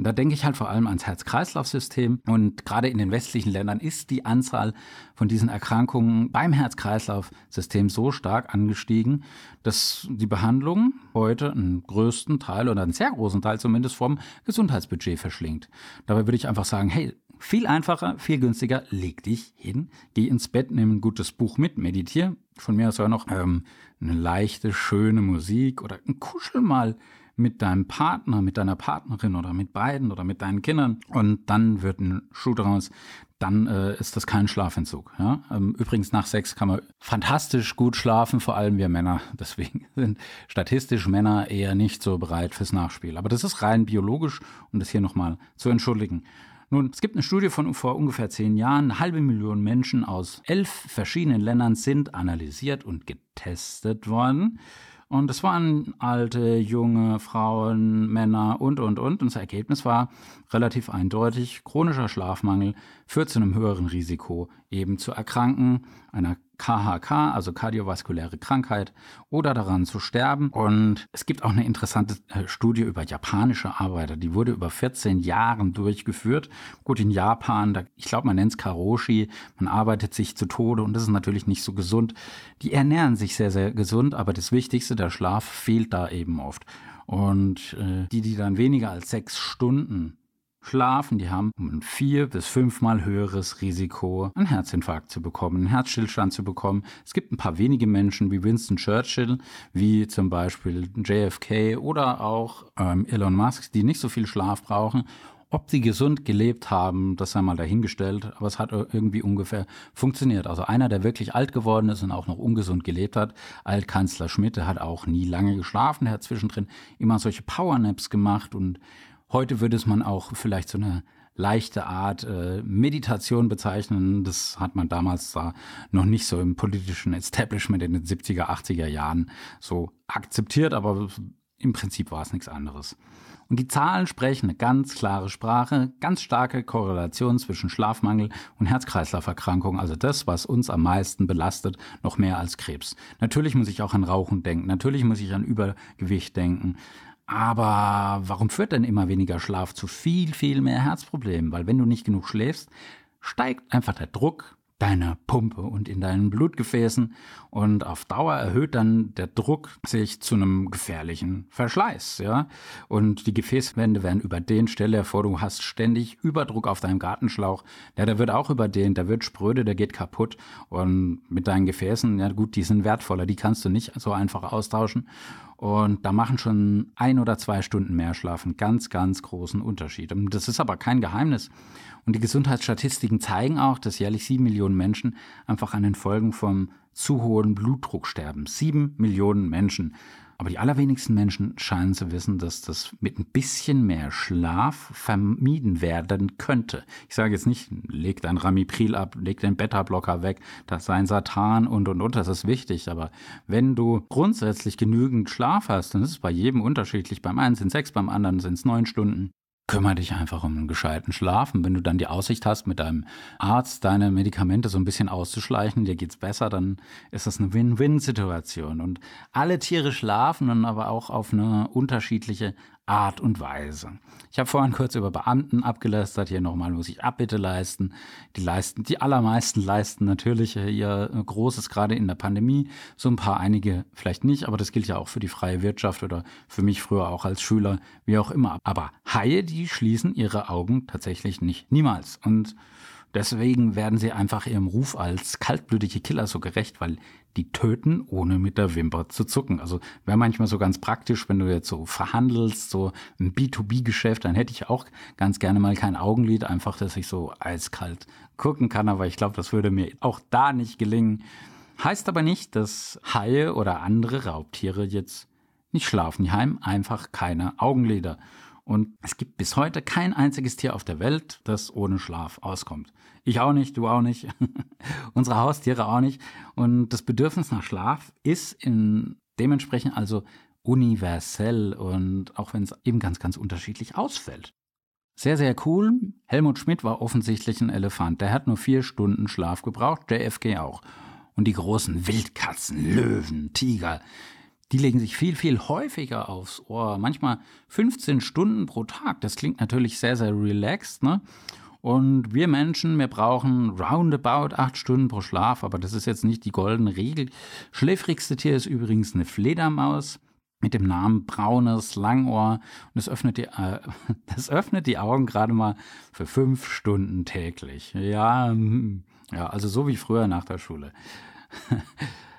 Und 0.00 0.04
da 0.04 0.12
denke 0.12 0.32
ich 0.32 0.46
halt 0.46 0.56
vor 0.56 0.70
allem 0.70 0.86
ans 0.86 1.06
Herz-Kreislauf-System. 1.06 2.20
Und 2.26 2.64
gerade 2.64 2.88
in 2.88 2.96
den 2.96 3.10
westlichen 3.10 3.52
Ländern 3.52 3.80
ist 3.80 4.08
die 4.08 4.24
Anzahl 4.24 4.72
von 5.14 5.28
diesen 5.28 5.50
Erkrankungen 5.50 6.32
beim 6.32 6.54
Herz-Kreislauf-System 6.54 7.90
so 7.90 8.10
stark 8.10 8.54
angestiegen, 8.54 9.24
dass 9.62 10.08
die 10.10 10.26
Behandlung 10.26 10.94
heute 11.12 11.52
einen 11.52 11.82
größten 11.82 12.40
Teil 12.40 12.70
oder 12.70 12.82
einen 12.82 12.94
sehr 12.94 13.10
großen 13.10 13.42
Teil 13.42 13.60
zumindest 13.60 13.94
vom 13.94 14.18
Gesundheitsbudget 14.46 15.18
verschlingt. 15.18 15.68
Dabei 16.06 16.26
würde 16.26 16.36
ich 16.36 16.48
einfach 16.48 16.64
sagen, 16.64 16.88
hey, 16.88 17.12
viel 17.38 17.66
einfacher, 17.66 18.18
viel 18.18 18.40
günstiger, 18.40 18.84
leg 18.88 19.22
dich 19.22 19.52
hin, 19.54 19.90
geh 20.14 20.28
ins 20.28 20.48
Bett, 20.48 20.70
nimm 20.70 20.92
ein 20.92 21.00
gutes 21.02 21.30
Buch 21.30 21.58
mit, 21.58 21.76
meditiere. 21.76 22.36
Von 22.56 22.74
mir 22.74 22.88
aus 22.88 23.00
auch 23.00 23.08
noch 23.08 23.26
ähm, 23.30 23.64
eine 24.00 24.14
leichte, 24.14 24.72
schöne 24.72 25.20
Musik 25.20 25.82
oder 25.82 25.98
ein 26.08 26.18
Kuschel 26.20 26.62
mal 26.62 26.96
mit 27.40 27.62
deinem 27.62 27.86
Partner, 27.86 28.42
mit 28.42 28.56
deiner 28.56 28.76
Partnerin 28.76 29.34
oder 29.34 29.52
mit 29.52 29.72
beiden 29.72 30.12
oder 30.12 30.24
mit 30.24 30.42
deinen 30.42 30.62
Kindern 30.62 31.00
und 31.08 31.48
dann 31.48 31.82
wird 31.82 32.00
ein 32.00 32.22
Schuh 32.32 32.54
draus, 32.54 32.90
dann 33.40 33.66
äh, 33.66 33.94
ist 33.96 34.16
das 34.16 34.26
kein 34.26 34.48
Schlafentzug. 34.48 35.12
Ja? 35.18 35.42
Ähm, 35.50 35.74
übrigens 35.78 36.12
nach 36.12 36.26
Sex 36.26 36.54
kann 36.54 36.68
man 36.68 36.82
fantastisch 36.98 37.74
gut 37.74 37.96
schlafen, 37.96 38.38
vor 38.38 38.54
allem 38.56 38.76
wir 38.76 38.88
Männer. 38.88 39.20
Deswegen 39.32 39.86
sind 39.96 40.18
statistisch 40.46 41.08
Männer 41.08 41.50
eher 41.50 41.74
nicht 41.74 42.02
so 42.02 42.18
bereit 42.18 42.54
fürs 42.54 42.72
Nachspiel. 42.72 43.16
Aber 43.16 43.30
das 43.30 43.42
ist 43.42 43.62
rein 43.62 43.86
biologisch, 43.86 44.40
um 44.72 44.78
das 44.78 44.90
hier 44.90 45.00
nochmal 45.00 45.38
zu 45.56 45.70
entschuldigen. 45.70 46.24
Nun, 46.68 46.90
es 46.92 47.00
gibt 47.00 47.16
eine 47.16 47.22
Studie 47.22 47.48
von 47.48 47.74
vor 47.74 47.96
ungefähr 47.96 48.28
zehn 48.28 48.56
Jahren. 48.56 48.84
Eine 48.90 49.00
halbe 49.00 49.20
Million 49.20 49.60
Menschen 49.60 50.04
aus 50.04 50.42
elf 50.44 50.68
verschiedenen 50.68 51.40
Ländern 51.40 51.74
sind 51.74 52.14
analysiert 52.14 52.84
und 52.84 53.06
getestet 53.06 54.06
worden. 54.06 54.60
Und 55.10 55.28
es 55.28 55.42
waren 55.42 55.92
alte, 55.98 56.58
junge 56.58 57.18
Frauen, 57.18 58.06
Männer 58.06 58.60
und, 58.60 58.78
und, 58.78 59.00
und. 59.00 59.20
Und 59.20 59.26
das 59.26 59.34
Ergebnis 59.34 59.84
war 59.84 60.08
relativ 60.52 60.88
eindeutig. 60.88 61.64
Chronischer 61.64 62.08
Schlafmangel 62.08 62.74
führt 63.06 63.28
zu 63.28 63.40
einem 63.40 63.56
höheren 63.56 63.86
Risiko, 63.86 64.48
eben 64.70 64.98
zu 64.98 65.10
erkranken, 65.10 65.84
einer 66.12 66.36
KHK, 66.60 67.32
also 67.32 67.54
kardiovaskuläre 67.54 68.36
Krankheit, 68.36 68.92
oder 69.30 69.54
daran 69.54 69.86
zu 69.86 69.98
sterben. 69.98 70.50
Und 70.50 71.06
es 71.10 71.24
gibt 71.24 71.42
auch 71.42 71.50
eine 71.50 71.64
interessante 71.64 72.16
äh, 72.28 72.46
Studie 72.46 72.82
über 72.82 73.02
japanische 73.02 73.80
Arbeiter, 73.80 74.16
die 74.16 74.34
wurde 74.34 74.52
über 74.52 74.68
14 74.68 75.20
Jahren 75.20 75.72
durchgeführt. 75.72 76.50
Gut, 76.84 77.00
in 77.00 77.10
Japan, 77.10 77.72
da, 77.72 77.84
ich 77.96 78.04
glaube, 78.04 78.26
man 78.26 78.36
nennt 78.36 78.52
es 78.52 78.58
Karoshi, 78.58 79.30
man 79.58 79.68
arbeitet 79.68 80.12
sich 80.12 80.36
zu 80.36 80.44
Tode 80.44 80.82
und 80.82 80.92
das 80.92 81.04
ist 81.04 81.08
natürlich 81.08 81.46
nicht 81.46 81.62
so 81.62 81.72
gesund. 81.72 82.12
Die 82.60 82.74
ernähren 82.74 83.16
sich 83.16 83.36
sehr, 83.36 83.50
sehr 83.50 83.70
gesund, 83.70 84.14
aber 84.14 84.34
das 84.34 84.52
Wichtigste, 84.52 84.96
der 84.96 85.08
Schlaf, 85.08 85.44
fehlt 85.44 85.94
da 85.94 86.10
eben 86.10 86.40
oft. 86.40 86.66
Und 87.06 87.74
äh, 87.80 88.06
die, 88.12 88.20
die 88.20 88.36
dann 88.36 88.58
weniger 88.58 88.90
als 88.90 89.08
sechs 89.08 89.38
Stunden 89.38 90.18
schlafen, 90.62 91.18
die 91.18 91.30
haben 91.30 91.52
ein 91.58 91.82
vier- 91.82 92.28
bis 92.28 92.46
fünfmal 92.46 93.04
höheres 93.04 93.62
Risiko, 93.62 94.30
einen 94.34 94.46
Herzinfarkt 94.46 95.10
zu 95.10 95.22
bekommen, 95.22 95.56
einen 95.56 95.66
Herzstillstand 95.66 96.32
zu 96.32 96.44
bekommen. 96.44 96.84
Es 97.04 97.14
gibt 97.14 97.32
ein 97.32 97.36
paar 97.36 97.58
wenige 97.58 97.86
Menschen 97.86 98.30
wie 98.30 98.42
Winston 98.42 98.76
Churchill, 98.76 99.38
wie 99.72 100.06
zum 100.06 100.28
Beispiel 100.30 100.88
JFK 100.96 101.76
oder 101.76 102.20
auch 102.20 102.66
ähm, 102.78 103.06
Elon 103.06 103.34
Musk, 103.34 103.72
die 103.72 103.82
nicht 103.84 104.00
so 104.00 104.08
viel 104.08 104.26
Schlaf 104.26 104.62
brauchen 104.62 105.04
Ob 105.52 105.68
sie 105.68 105.80
gesund 105.80 106.24
gelebt 106.24 106.70
haben, 106.70 107.16
das 107.16 107.32
sei 107.32 107.42
mal 107.42 107.56
dahingestellt, 107.56 108.32
aber 108.36 108.46
es 108.46 108.60
hat 108.60 108.70
irgendwie 108.70 109.22
ungefähr 109.22 109.66
funktioniert. 109.94 110.46
Also 110.46 110.62
einer, 110.62 110.88
der 110.88 111.02
wirklich 111.02 111.34
alt 111.34 111.52
geworden 111.52 111.88
ist 111.88 112.04
und 112.04 112.12
auch 112.12 112.28
noch 112.28 112.38
ungesund 112.38 112.84
gelebt 112.84 113.16
hat, 113.16 113.34
Altkanzler 113.64 114.28
Schmidt, 114.28 114.56
der 114.56 114.68
hat 114.68 114.78
auch 114.78 115.06
nie 115.06 115.24
lange 115.24 115.56
geschlafen, 115.56 116.04
der 116.04 116.14
hat 116.14 116.22
zwischendrin 116.22 116.68
immer 116.98 117.18
solche 117.18 117.42
Powernaps 117.42 118.10
gemacht 118.10 118.54
und 118.54 118.78
heute 119.32 119.60
würde 119.60 119.76
es 119.76 119.86
man 119.86 120.02
auch 120.02 120.34
vielleicht 120.34 120.68
so 120.68 120.78
eine 120.78 121.02
leichte 121.34 121.86
Art 121.86 122.24
äh, 122.24 122.62
Meditation 122.62 123.48
bezeichnen. 123.48 124.24
Das 124.24 124.60
hat 124.60 124.76
man 124.76 124.88
damals 124.88 125.32
da 125.32 125.54
noch 125.90 126.04
nicht 126.04 126.26
so 126.26 126.40
im 126.40 126.56
politischen 126.56 127.14
Establishment 127.14 127.82
in 127.82 127.92
den 127.94 128.04
70er, 128.04 128.48
80er 128.48 128.86
Jahren 128.86 129.30
so 129.58 129.90
akzeptiert, 130.06 130.74
aber 130.74 131.08
im 131.58 131.72
Prinzip 131.72 132.10
war 132.10 132.22
es 132.22 132.32
nichts 132.32 132.48
anderes. 132.48 132.96
Und 133.48 133.58
die 133.58 133.66
Zahlen 133.66 134.06
sprechen 134.06 134.46
eine 134.46 134.54
ganz 134.54 134.94
klare 134.94 135.28
Sprache, 135.28 135.92
ganz 135.98 136.22
starke 136.22 136.62
Korrelation 136.62 137.36
zwischen 137.40 137.68
Schlafmangel 137.68 138.28
und 138.60 138.66
Herz-Kreislauf-Erkrankungen, 138.66 139.80
also 139.80 139.96
das, 139.96 140.28
was 140.28 140.46
uns 140.46 140.70
am 140.70 140.82
meisten 140.82 141.26
belastet, 141.26 141.76
noch 142.04 142.16
mehr 142.16 142.38
als 142.38 142.58
Krebs. 142.58 142.94
Natürlich 143.18 143.56
muss 143.56 143.66
ich 143.66 143.82
auch 143.82 143.92
an 143.92 144.04
Rauchen 144.04 144.44
denken, 144.44 144.68
natürlich 144.68 145.02
muss 145.02 145.20
ich 145.20 145.34
an 145.34 145.42
Übergewicht 145.42 146.36
denken, 146.36 146.76
aber 147.30 148.22
warum 148.26 148.50
führt 148.50 148.72
denn 148.72 148.82
immer 148.82 149.06
weniger 149.06 149.38
Schlaf 149.38 149.72
zu 149.72 149.86
viel, 149.86 150.34
viel 150.34 150.60
mehr 150.60 150.82
Herzproblemen? 150.82 151.52
Weil 151.52 151.68
wenn 151.68 151.78
du 151.78 151.86
nicht 151.86 152.04
genug 152.04 152.26
schläfst, 152.26 152.68
steigt 153.20 153.72
einfach 153.72 153.94
der 153.94 154.08
Druck 154.08 154.56
deiner 154.80 155.18
Pumpe 155.26 155.60
und 155.60 155.88
in 155.88 156.00
deinen 156.00 156.30
Blutgefäßen 156.30 157.14
und 157.50 157.86
auf 157.86 158.06
Dauer 158.06 158.34
erhöht 158.34 158.74
dann 158.74 159.14
der 159.14 159.26
Druck 159.26 159.78
sich 159.86 160.20
zu 160.22 160.34
einem 160.34 160.70
gefährlichen 160.70 161.46
Verschleiß, 161.50 162.18
ja. 162.18 162.48
Und 162.88 163.26
die 163.26 163.34
Gefäßwände 163.34 164.02
werden 164.02 164.22
überdehnt. 164.22 164.70
Stell 164.70 164.92
dir 164.92 165.04
vor, 165.04 165.22
du 165.22 165.40
hast 165.40 165.62
ständig 165.62 166.18
Überdruck 166.22 166.66
auf 166.66 166.80
deinem 166.80 166.98
Gartenschlauch. 166.98 167.62
Ja, 167.96 168.06
der 168.06 168.18
wird 168.18 168.30
auch 168.30 168.48
überdehnt, 168.50 168.96
der 168.96 169.06
wird 169.06 169.22
spröde, 169.22 169.64
der 169.64 169.74
geht 169.74 169.92
kaputt. 169.92 170.36
Und 170.68 171.20
mit 171.28 171.46
deinen 171.46 171.66
Gefäßen, 171.66 172.18
ja 172.18 172.32
gut, 172.32 172.56
die 172.56 172.62
sind 172.62 172.82
wertvoller, 172.82 173.26
die 173.26 173.36
kannst 173.36 173.64
du 173.64 173.68
nicht 173.68 173.92
so 174.00 174.12
einfach 174.12 174.50
austauschen. 174.50 175.08
Und 175.60 176.06
da 176.06 176.12
machen 176.12 176.38
schon 176.38 176.90
ein 176.94 177.18
oder 177.18 177.36
zwei 177.36 177.60
Stunden 177.60 177.94
mehr 177.94 178.14
Schlaf 178.14 178.46
einen 178.46 178.56
ganz, 178.56 178.88
ganz 178.88 179.20
großen 179.20 179.60
Unterschied. 179.60 180.10
Und 180.10 180.32
das 180.32 180.48
ist 180.48 180.58
aber 180.58 180.78
kein 180.78 181.02
Geheimnis. 181.02 181.50
Und 182.06 182.16
die 182.16 182.20
Gesundheitsstatistiken 182.20 183.20
zeigen 183.20 183.58
auch, 183.58 183.78
dass 183.78 183.98
jährlich 183.98 184.24
sieben 184.24 184.44
Millionen 184.44 184.74
Menschen 184.74 185.16
einfach 185.46 185.74
an 185.74 185.82
den 185.82 185.94
Folgen 185.94 186.32
vom 186.32 186.70
zu 186.94 187.22
hohen 187.22 187.54
Blutdruck 187.54 188.06
sterben. 188.06 188.46
Sieben 188.46 188.94
Millionen 188.96 189.50
Menschen. 189.50 189.96
Aber 190.40 190.48
die 190.48 190.58
allerwenigsten 190.58 191.12
Menschen 191.12 191.52
scheinen 191.58 191.92
zu 191.92 192.12
wissen, 192.12 192.38
dass 192.38 192.62
das 192.62 192.96
mit 193.00 193.18
ein 193.18 193.26
bisschen 193.26 193.84
mehr 193.84 194.10
Schlaf 194.10 194.90
vermieden 194.94 195.82
werden 195.82 196.38
könnte. 196.38 196.82
Ich 197.10 197.14
sage 197.14 197.34
jetzt 197.34 197.46
nicht, 197.46 197.68
leg 197.88 198.22
dein 198.22 198.38
Ramipril 198.38 198.94
ab, 198.94 199.18
leg 199.20 199.38
den 199.40 199.56
Beta-Blocker 199.56 200.22
weg, 200.22 200.40
das 200.66 200.86
sei 200.86 200.94
ein 200.94 201.04
Satan 201.04 201.66
und 201.66 201.88
und 201.88 202.00
und, 202.00 202.16
das 202.16 202.28
ist 202.28 202.46
wichtig. 202.46 202.88
Aber 202.88 203.10
wenn 203.48 203.74
du 203.74 204.00
grundsätzlich 204.08 204.78
genügend 204.78 205.28
Schlaf 205.28 205.68
hast, 205.68 205.92
dann 205.92 206.02
ist 206.02 206.12
es 206.12 206.18
bei 206.20 206.30
jedem 206.30 206.62
unterschiedlich. 206.62 207.20
Beim 207.20 207.38
einen 207.38 207.54
sind 207.54 207.66
es 207.66 207.72
sechs, 207.72 207.92
beim 207.92 208.08
anderen 208.08 208.40
sind 208.40 208.54
es 208.54 208.64
neun 208.64 208.86
Stunden 208.86 209.32
kümmere 209.70 209.94
dich 209.94 210.12
einfach 210.12 210.42
um 210.42 210.56
einen 210.56 210.66
gescheiten 210.66 211.12
Schlaf. 211.12 211.54
Und 211.54 211.64
wenn 211.64 211.74
du 211.74 211.80
dann 211.80 211.96
die 211.96 212.08
Aussicht 212.08 212.44
hast, 212.44 212.66
mit 212.66 212.80
deinem 212.80 213.06
Arzt 213.38 213.84
deine 213.84 214.10
Medikamente 214.10 214.68
so 214.68 214.78
ein 214.78 214.84
bisschen 214.84 215.08
auszuschleichen, 215.08 215.84
dir 215.84 215.94
geht's 215.94 216.16
besser, 216.16 216.50
dann 216.50 216.78
ist 217.12 217.28
das 217.28 217.38
eine 217.38 217.52
Win-Win-Situation. 217.54 218.80
Und 218.80 218.98
alle 219.30 219.60
Tiere 219.60 219.92
schlafen 219.92 220.48
dann 220.48 220.64
aber 220.64 220.88
auch 220.88 221.08
auf 221.08 221.32
eine 221.32 221.68
unterschiedliche 221.68 222.56
Art 222.90 223.20
und 223.20 223.38
Weise. 223.38 223.92
Ich 224.32 224.40
habe 224.40 224.48
vorhin 224.48 224.72
kurz 224.72 224.96
über 224.96 225.12
Beamten 225.12 225.62
abgelästert. 225.62 226.28
Hier 226.28 226.40
nochmal 226.40 226.72
muss 226.72 226.88
ich 226.88 227.04
Abbitte 227.04 227.36
leisten. 227.36 227.94
Die 228.34 228.42
leisten, 228.42 228.82
die 228.82 229.00
allermeisten 229.00 229.60
leisten 229.60 230.04
natürlich 230.04 230.56
ihr 230.56 231.08
Großes 231.24 231.68
gerade 231.68 231.94
in 231.94 232.08
der 232.08 232.16
Pandemie. 232.16 232.68
So 232.96 233.08
ein 233.08 233.14
paar, 233.14 233.38
einige 233.38 233.84
vielleicht 233.92 234.24
nicht, 234.24 234.48
aber 234.48 234.56
das 234.56 234.72
gilt 234.72 234.88
ja 234.88 234.98
auch 234.98 235.06
für 235.06 235.20
die 235.20 235.28
freie 235.28 235.62
Wirtschaft 235.62 236.02
oder 236.02 236.24
für 236.48 236.62
mich 236.62 236.82
früher 236.82 237.08
auch 237.08 237.24
als 237.24 237.40
Schüler, 237.40 237.78
wie 238.06 238.18
auch 238.18 238.32
immer. 238.32 238.58
Aber 238.64 238.90
Haie, 239.06 239.44
die 239.44 239.68
schließen 239.68 240.16
ihre 240.16 240.48
Augen 240.48 240.88
tatsächlich 240.88 241.40
nicht. 241.40 241.70
Niemals. 241.70 242.18
Und 242.24 242.56
Deswegen 243.12 243.74
werden 243.74 243.98
sie 243.98 244.12
einfach 244.12 244.46
ihrem 244.46 244.68
Ruf 244.68 244.96
als 244.96 245.40
kaltblütige 245.40 246.00
Killer 246.00 246.28
so 246.28 246.38
gerecht, 246.38 246.80
weil 246.80 246.96
die 247.36 247.52
töten, 247.52 248.02
ohne 248.06 248.38
mit 248.38 248.58
der 248.58 248.74
Wimper 248.74 249.08
zu 249.08 249.24
zucken. 249.24 249.60
Also 249.60 249.80
wäre 250.04 250.18
manchmal 250.18 250.48
so 250.48 250.58
ganz 250.58 250.78
praktisch, 250.80 251.28
wenn 251.28 251.38
du 251.38 251.46
jetzt 251.46 251.68
so 251.68 251.86
verhandelst, 251.86 252.70
so 252.70 252.92
ein 253.18 253.32
B2B-Geschäft, 253.32 254.24
dann 254.24 254.34
hätte 254.34 254.52
ich 254.52 254.68
auch 254.68 254.86
ganz 255.16 255.38
gerne 255.38 255.60
mal 255.60 255.74
kein 255.74 255.96
Augenlid, 255.96 256.44
einfach, 256.44 256.76
dass 256.76 256.96
ich 256.96 257.06
so 257.06 257.32
eiskalt 257.38 258.06
gucken 258.36 258.68
kann, 258.68 258.88
aber 258.88 259.06
ich 259.06 259.16
glaube, 259.16 259.36
das 259.36 259.52
würde 259.52 259.70
mir 259.70 259.92
auch 260.00 260.20
da 260.30 260.52
nicht 260.52 260.78
gelingen. 260.78 261.22
Heißt 261.82 262.08
aber 262.08 262.22
nicht, 262.22 262.56
dass 262.56 263.00
Haie 263.04 263.54
oder 263.54 263.80
andere 263.80 264.24
Raubtiere 264.24 264.84
jetzt 264.84 265.28
nicht 265.72 265.86
schlafen. 265.86 266.24
Die 266.24 266.30
haben 266.30 266.58
einfach 266.62 267.12
keine 267.12 267.54
Augenlider. 267.58 268.18
Und 268.70 268.96
es 269.02 269.16
gibt 269.16 269.36
bis 269.36 269.56
heute 269.56 269.82
kein 269.82 270.14
einziges 270.14 270.54
Tier 270.54 270.76
auf 270.76 270.84
der 270.84 271.00
Welt, 271.00 271.40
das 271.42 271.74
ohne 271.74 271.98
Schlaf 271.98 272.38
auskommt. 272.40 272.92
Ich 273.24 273.40
auch 273.40 273.52
nicht, 273.52 273.76
du 273.76 273.88
auch 273.88 274.00
nicht, 274.00 274.28
unsere 275.12 275.38
Haustiere 275.38 275.86
auch 275.86 276.00
nicht. 276.00 276.22
Und 276.54 276.90
das 276.90 277.02
Bedürfnis 277.02 277.50
nach 277.50 277.64
Schlaf 277.64 278.12
ist 278.22 278.52
in 278.62 279.16
dementsprechend 279.40 279.96
also 279.96 280.22
universell 280.62 281.72
und 281.72 282.38
auch 282.38 282.54
wenn 282.54 282.62
es 282.62 282.72
eben 282.84 283.00
ganz, 283.00 283.18
ganz 283.18 283.36
unterschiedlich 283.36 283.96
ausfällt. 283.96 284.54
Sehr, 285.18 285.36
sehr 285.36 285.56
cool. 285.66 285.90
Helmut 286.26 286.60
Schmidt 286.60 286.84
war 286.84 287.02
offensichtlich 287.02 287.60
ein 287.60 287.70
Elefant. 287.70 288.20
Der 288.20 288.32
hat 288.32 288.46
nur 288.46 288.56
vier 288.56 288.84
Stunden 288.84 289.26
Schlaf 289.26 289.62
gebraucht, 289.62 290.12
JFK 290.12 290.58
auch. 290.58 290.80
Und 291.34 291.46
die 291.46 291.54
großen 291.54 292.06
Wildkatzen, 292.06 292.94
Löwen, 292.94 293.52
Tiger, 293.52 294.00
die 294.72 294.78
legen 294.78 295.00
sich 295.00 295.16
viel, 295.16 295.34
viel 295.34 295.58
häufiger 295.58 296.28
aufs 296.28 296.62
Ohr. 296.68 296.98
Manchmal 296.98 297.38
15 297.68 298.20
Stunden 298.20 298.66
pro 298.66 298.84
Tag. 298.84 299.20
Das 299.20 299.36
klingt 299.36 299.60
natürlich 299.60 299.98
sehr, 299.98 300.16
sehr 300.16 300.32
relaxed, 300.32 301.02
ne? 301.02 301.20
Und 301.82 302.34
wir 302.34 302.46
Menschen, 302.46 302.98
wir 302.98 303.08
brauchen 303.08 303.70
roundabout 303.70 304.54
acht 304.54 304.76
Stunden 304.76 305.08
pro 305.08 305.22
Schlaf, 305.22 305.64
aber 305.64 305.78
das 305.78 305.94
ist 305.94 306.04
jetzt 306.04 306.24
nicht 306.24 306.44
die 306.44 306.52
goldene 306.52 306.96
Regel. 306.96 307.30
Schläfrigste 307.72 308.36
Tier 308.36 308.54
ist 308.54 308.66
übrigens 308.66 309.14
eine 309.14 309.24
Fledermaus 309.24 310.20
mit 310.60 310.74
dem 310.74 310.86
Namen 310.86 311.24
braunes 311.24 311.96
Langohr 311.96 312.60
und 312.94 312.98
es 312.98 313.08
öffnet 313.08 313.38
die, 313.38 313.44
äh, 313.44 313.80
das 314.34 314.50
öffnet 314.50 314.86
die 314.86 314.98
Augen 314.98 315.24
gerade 315.24 315.54
mal 315.54 315.74
für 316.12 316.26
fünf 316.26 316.70
Stunden 316.70 317.24
täglich. 317.24 317.94
Ja, 317.94 318.48
hm, 318.48 319.04
ja, 319.32 319.46
also 319.46 319.66
so 319.68 319.86
wie 319.86 319.96
früher 319.96 320.28
nach 320.28 320.44
der 320.44 320.58
Schule. 320.58 320.92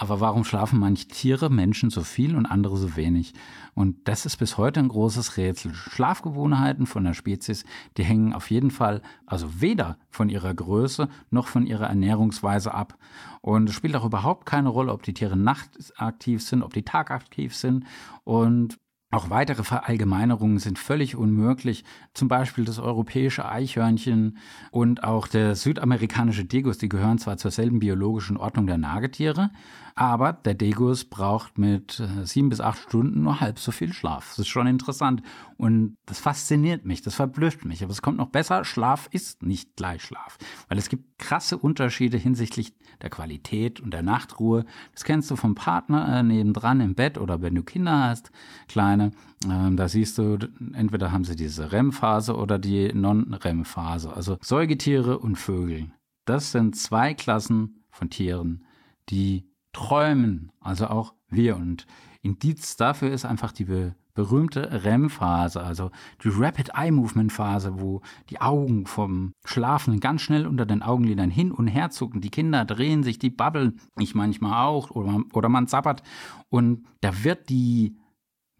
Aber 0.00 0.18
warum 0.18 0.44
schlafen 0.44 0.78
manche 0.78 1.08
Tiere, 1.08 1.50
Menschen 1.50 1.90
so 1.90 2.02
viel 2.02 2.34
und 2.34 2.46
andere 2.46 2.78
so 2.78 2.96
wenig? 2.96 3.34
Und 3.74 4.08
das 4.08 4.24
ist 4.24 4.38
bis 4.38 4.56
heute 4.56 4.80
ein 4.80 4.88
großes 4.88 5.36
Rätsel. 5.36 5.74
Schlafgewohnheiten 5.74 6.86
von 6.86 7.04
der 7.04 7.12
Spezies, 7.12 7.66
die 7.98 8.04
hängen 8.04 8.32
auf 8.32 8.50
jeden 8.50 8.70
Fall, 8.70 9.02
also 9.26 9.60
weder 9.60 9.98
von 10.08 10.30
ihrer 10.30 10.54
Größe 10.54 11.10
noch 11.28 11.48
von 11.48 11.66
ihrer 11.66 11.88
Ernährungsweise 11.88 12.72
ab. 12.72 12.96
Und 13.42 13.68
es 13.68 13.74
spielt 13.74 13.94
auch 13.94 14.06
überhaupt 14.06 14.46
keine 14.46 14.70
Rolle, 14.70 14.90
ob 14.90 15.02
die 15.02 15.12
Tiere 15.12 15.36
nachtaktiv 15.36 16.42
sind, 16.42 16.62
ob 16.62 16.72
die 16.72 16.82
tagaktiv 16.82 17.54
sind. 17.54 17.84
Und 18.24 18.78
auch 19.12 19.28
weitere 19.28 19.64
Verallgemeinerungen 19.64 20.58
sind 20.58 20.78
völlig 20.78 21.16
unmöglich. 21.16 21.84
Zum 22.14 22.28
Beispiel 22.28 22.64
das 22.64 22.78
europäische 22.78 23.48
Eichhörnchen 23.48 24.38
und 24.70 25.02
auch 25.02 25.26
der 25.26 25.56
südamerikanische 25.56 26.44
Degus, 26.44 26.78
die 26.78 26.88
gehören 26.88 27.18
zwar 27.18 27.36
zur 27.36 27.50
selben 27.50 27.80
biologischen 27.80 28.36
Ordnung 28.36 28.68
der 28.68 28.78
Nagetiere, 28.78 29.50
aber 29.96 30.32
der 30.32 30.54
Degus 30.54 31.04
braucht 31.04 31.58
mit 31.58 32.00
äh, 32.00 32.24
sieben 32.24 32.48
bis 32.48 32.60
acht 32.60 32.78
Stunden 32.78 33.22
nur 33.22 33.40
halb 33.40 33.58
so 33.58 33.72
viel 33.72 33.92
Schlaf. 33.92 34.28
Das 34.30 34.38
ist 34.40 34.48
schon 34.48 34.66
interessant. 34.66 35.22
Und 35.56 35.96
das 36.06 36.20
fasziniert 36.20 36.86
mich, 36.86 37.02
das 37.02 37.14
verblüfft 37.14 37.64
mich. 37.64 37.82
Aber 37.82 37.92
es 37.92 38.00
kommt 38.00 38.16
noch 38.16 38.30
besser, 38.30 38.64
Schlaf 38.64 39.08
ist 39.10 39.42
nicht 39.42 39.76
gleich 39.76 40.02
Schlaf. 40.02 40.38
Weil 40.68 40.78
es 40.78 40.88
gibt 40.88 41.18
krasse 41.18 41.58
Unterschiede 41.58 42.16
hinsichtlich 42.16 42.74
der 43.02 43.10
Qualität 43.10 43.80
und 43.80 43.92
der 43.92 44.02
Nachtruhe. 44.02 44.64
Das 44.94 45.04
kennst 45.04 45.30
du 45.30 45.36
vom 45.36 45.54
Partner 45.54 46.20
äh, 46.20 46.22
nebendran 46.22 46.80
im 46.80 46.94
Bett 46.94 47.18
oder 47.18 47.42
wenn 47.42 47.54
du 47.54 47.62
Kinder 47.62 48.08
hast, 48.08 48.30
kleine. 48.68 48.99
Ähm, 49.44 49.76
da 49.76 49.88
siehst 49.88 50.18
du, 50.18 50.38
entweder 50.74 51.12
haben 51.12 51.24
sie 51.24 51.36
diese 51.36 51.72
REM-Phase 51.72 52.36
oder 52.36 52.58
die 52.58 52.92
Non-REM-Phase. 52.92 54.12
Also 54.12 54.38
Säugetiere 54.42 55.18
und 55.18 55.36
Vögel. 55.36 55.90
Das 56.24 56.52
sind 56.52 56.76
zwei 56.76 57.14
Klassen 57.14 57.82
von 57.90 58.10
Tieren, 58.10 58.64
die 59.08 59.48
träumen, 59.72 60.52
also 60.60 60.86
auch 60.88 61.14
wir. 61.28 61.56
Und 61.56 61.86
Indiz 62.22 62.76
dafür 62.76 63.10
ist 63.10 63.24
einfach 63.24 63.52
die 63.52 63.64
be 63.64 63.94
berühmte 64.12 64.84
REM-Phase, 64.84 65.62
also 65.62 65.90
die 66.22 66.28
Rapid 66.28 66.72
Eye 66.74 66.90
Movement 66.90 67.32
Phase, 67.32 67.80
wo 67.80 68.02
die 68.28 68.40
Augen 68.40 68.86
vom 68.86 69.32
Schlafen 69.44 70.00
ganz 70.00 70.22
schnell 70.22 70.46
unter 70.46 70.66
den 70.66 70.82
Augenlidern 70.82 71.30
hin 71.30 71.52
und 71.52 71.68
her 71.68 71.90
zucken. 71.90 72.20
Die 72.20 72.28
Kinder 72.28 72.64
drehen 72.64 73.02
sich, 73.02 73.18
die 73.18 73.30
babbeln, 73.30 73.80
ich 73.98 74.14
manchmal 74.14 74.66
auch, 74.66 74.90
oder, 74.90 75.22
oder 75.32 75.48
man 75.48 75.68
zappert. 75.68 76.02
Und 76.48 76.84
da 77.00 77.24
wird 77.24 77.48
die 77.48 77.96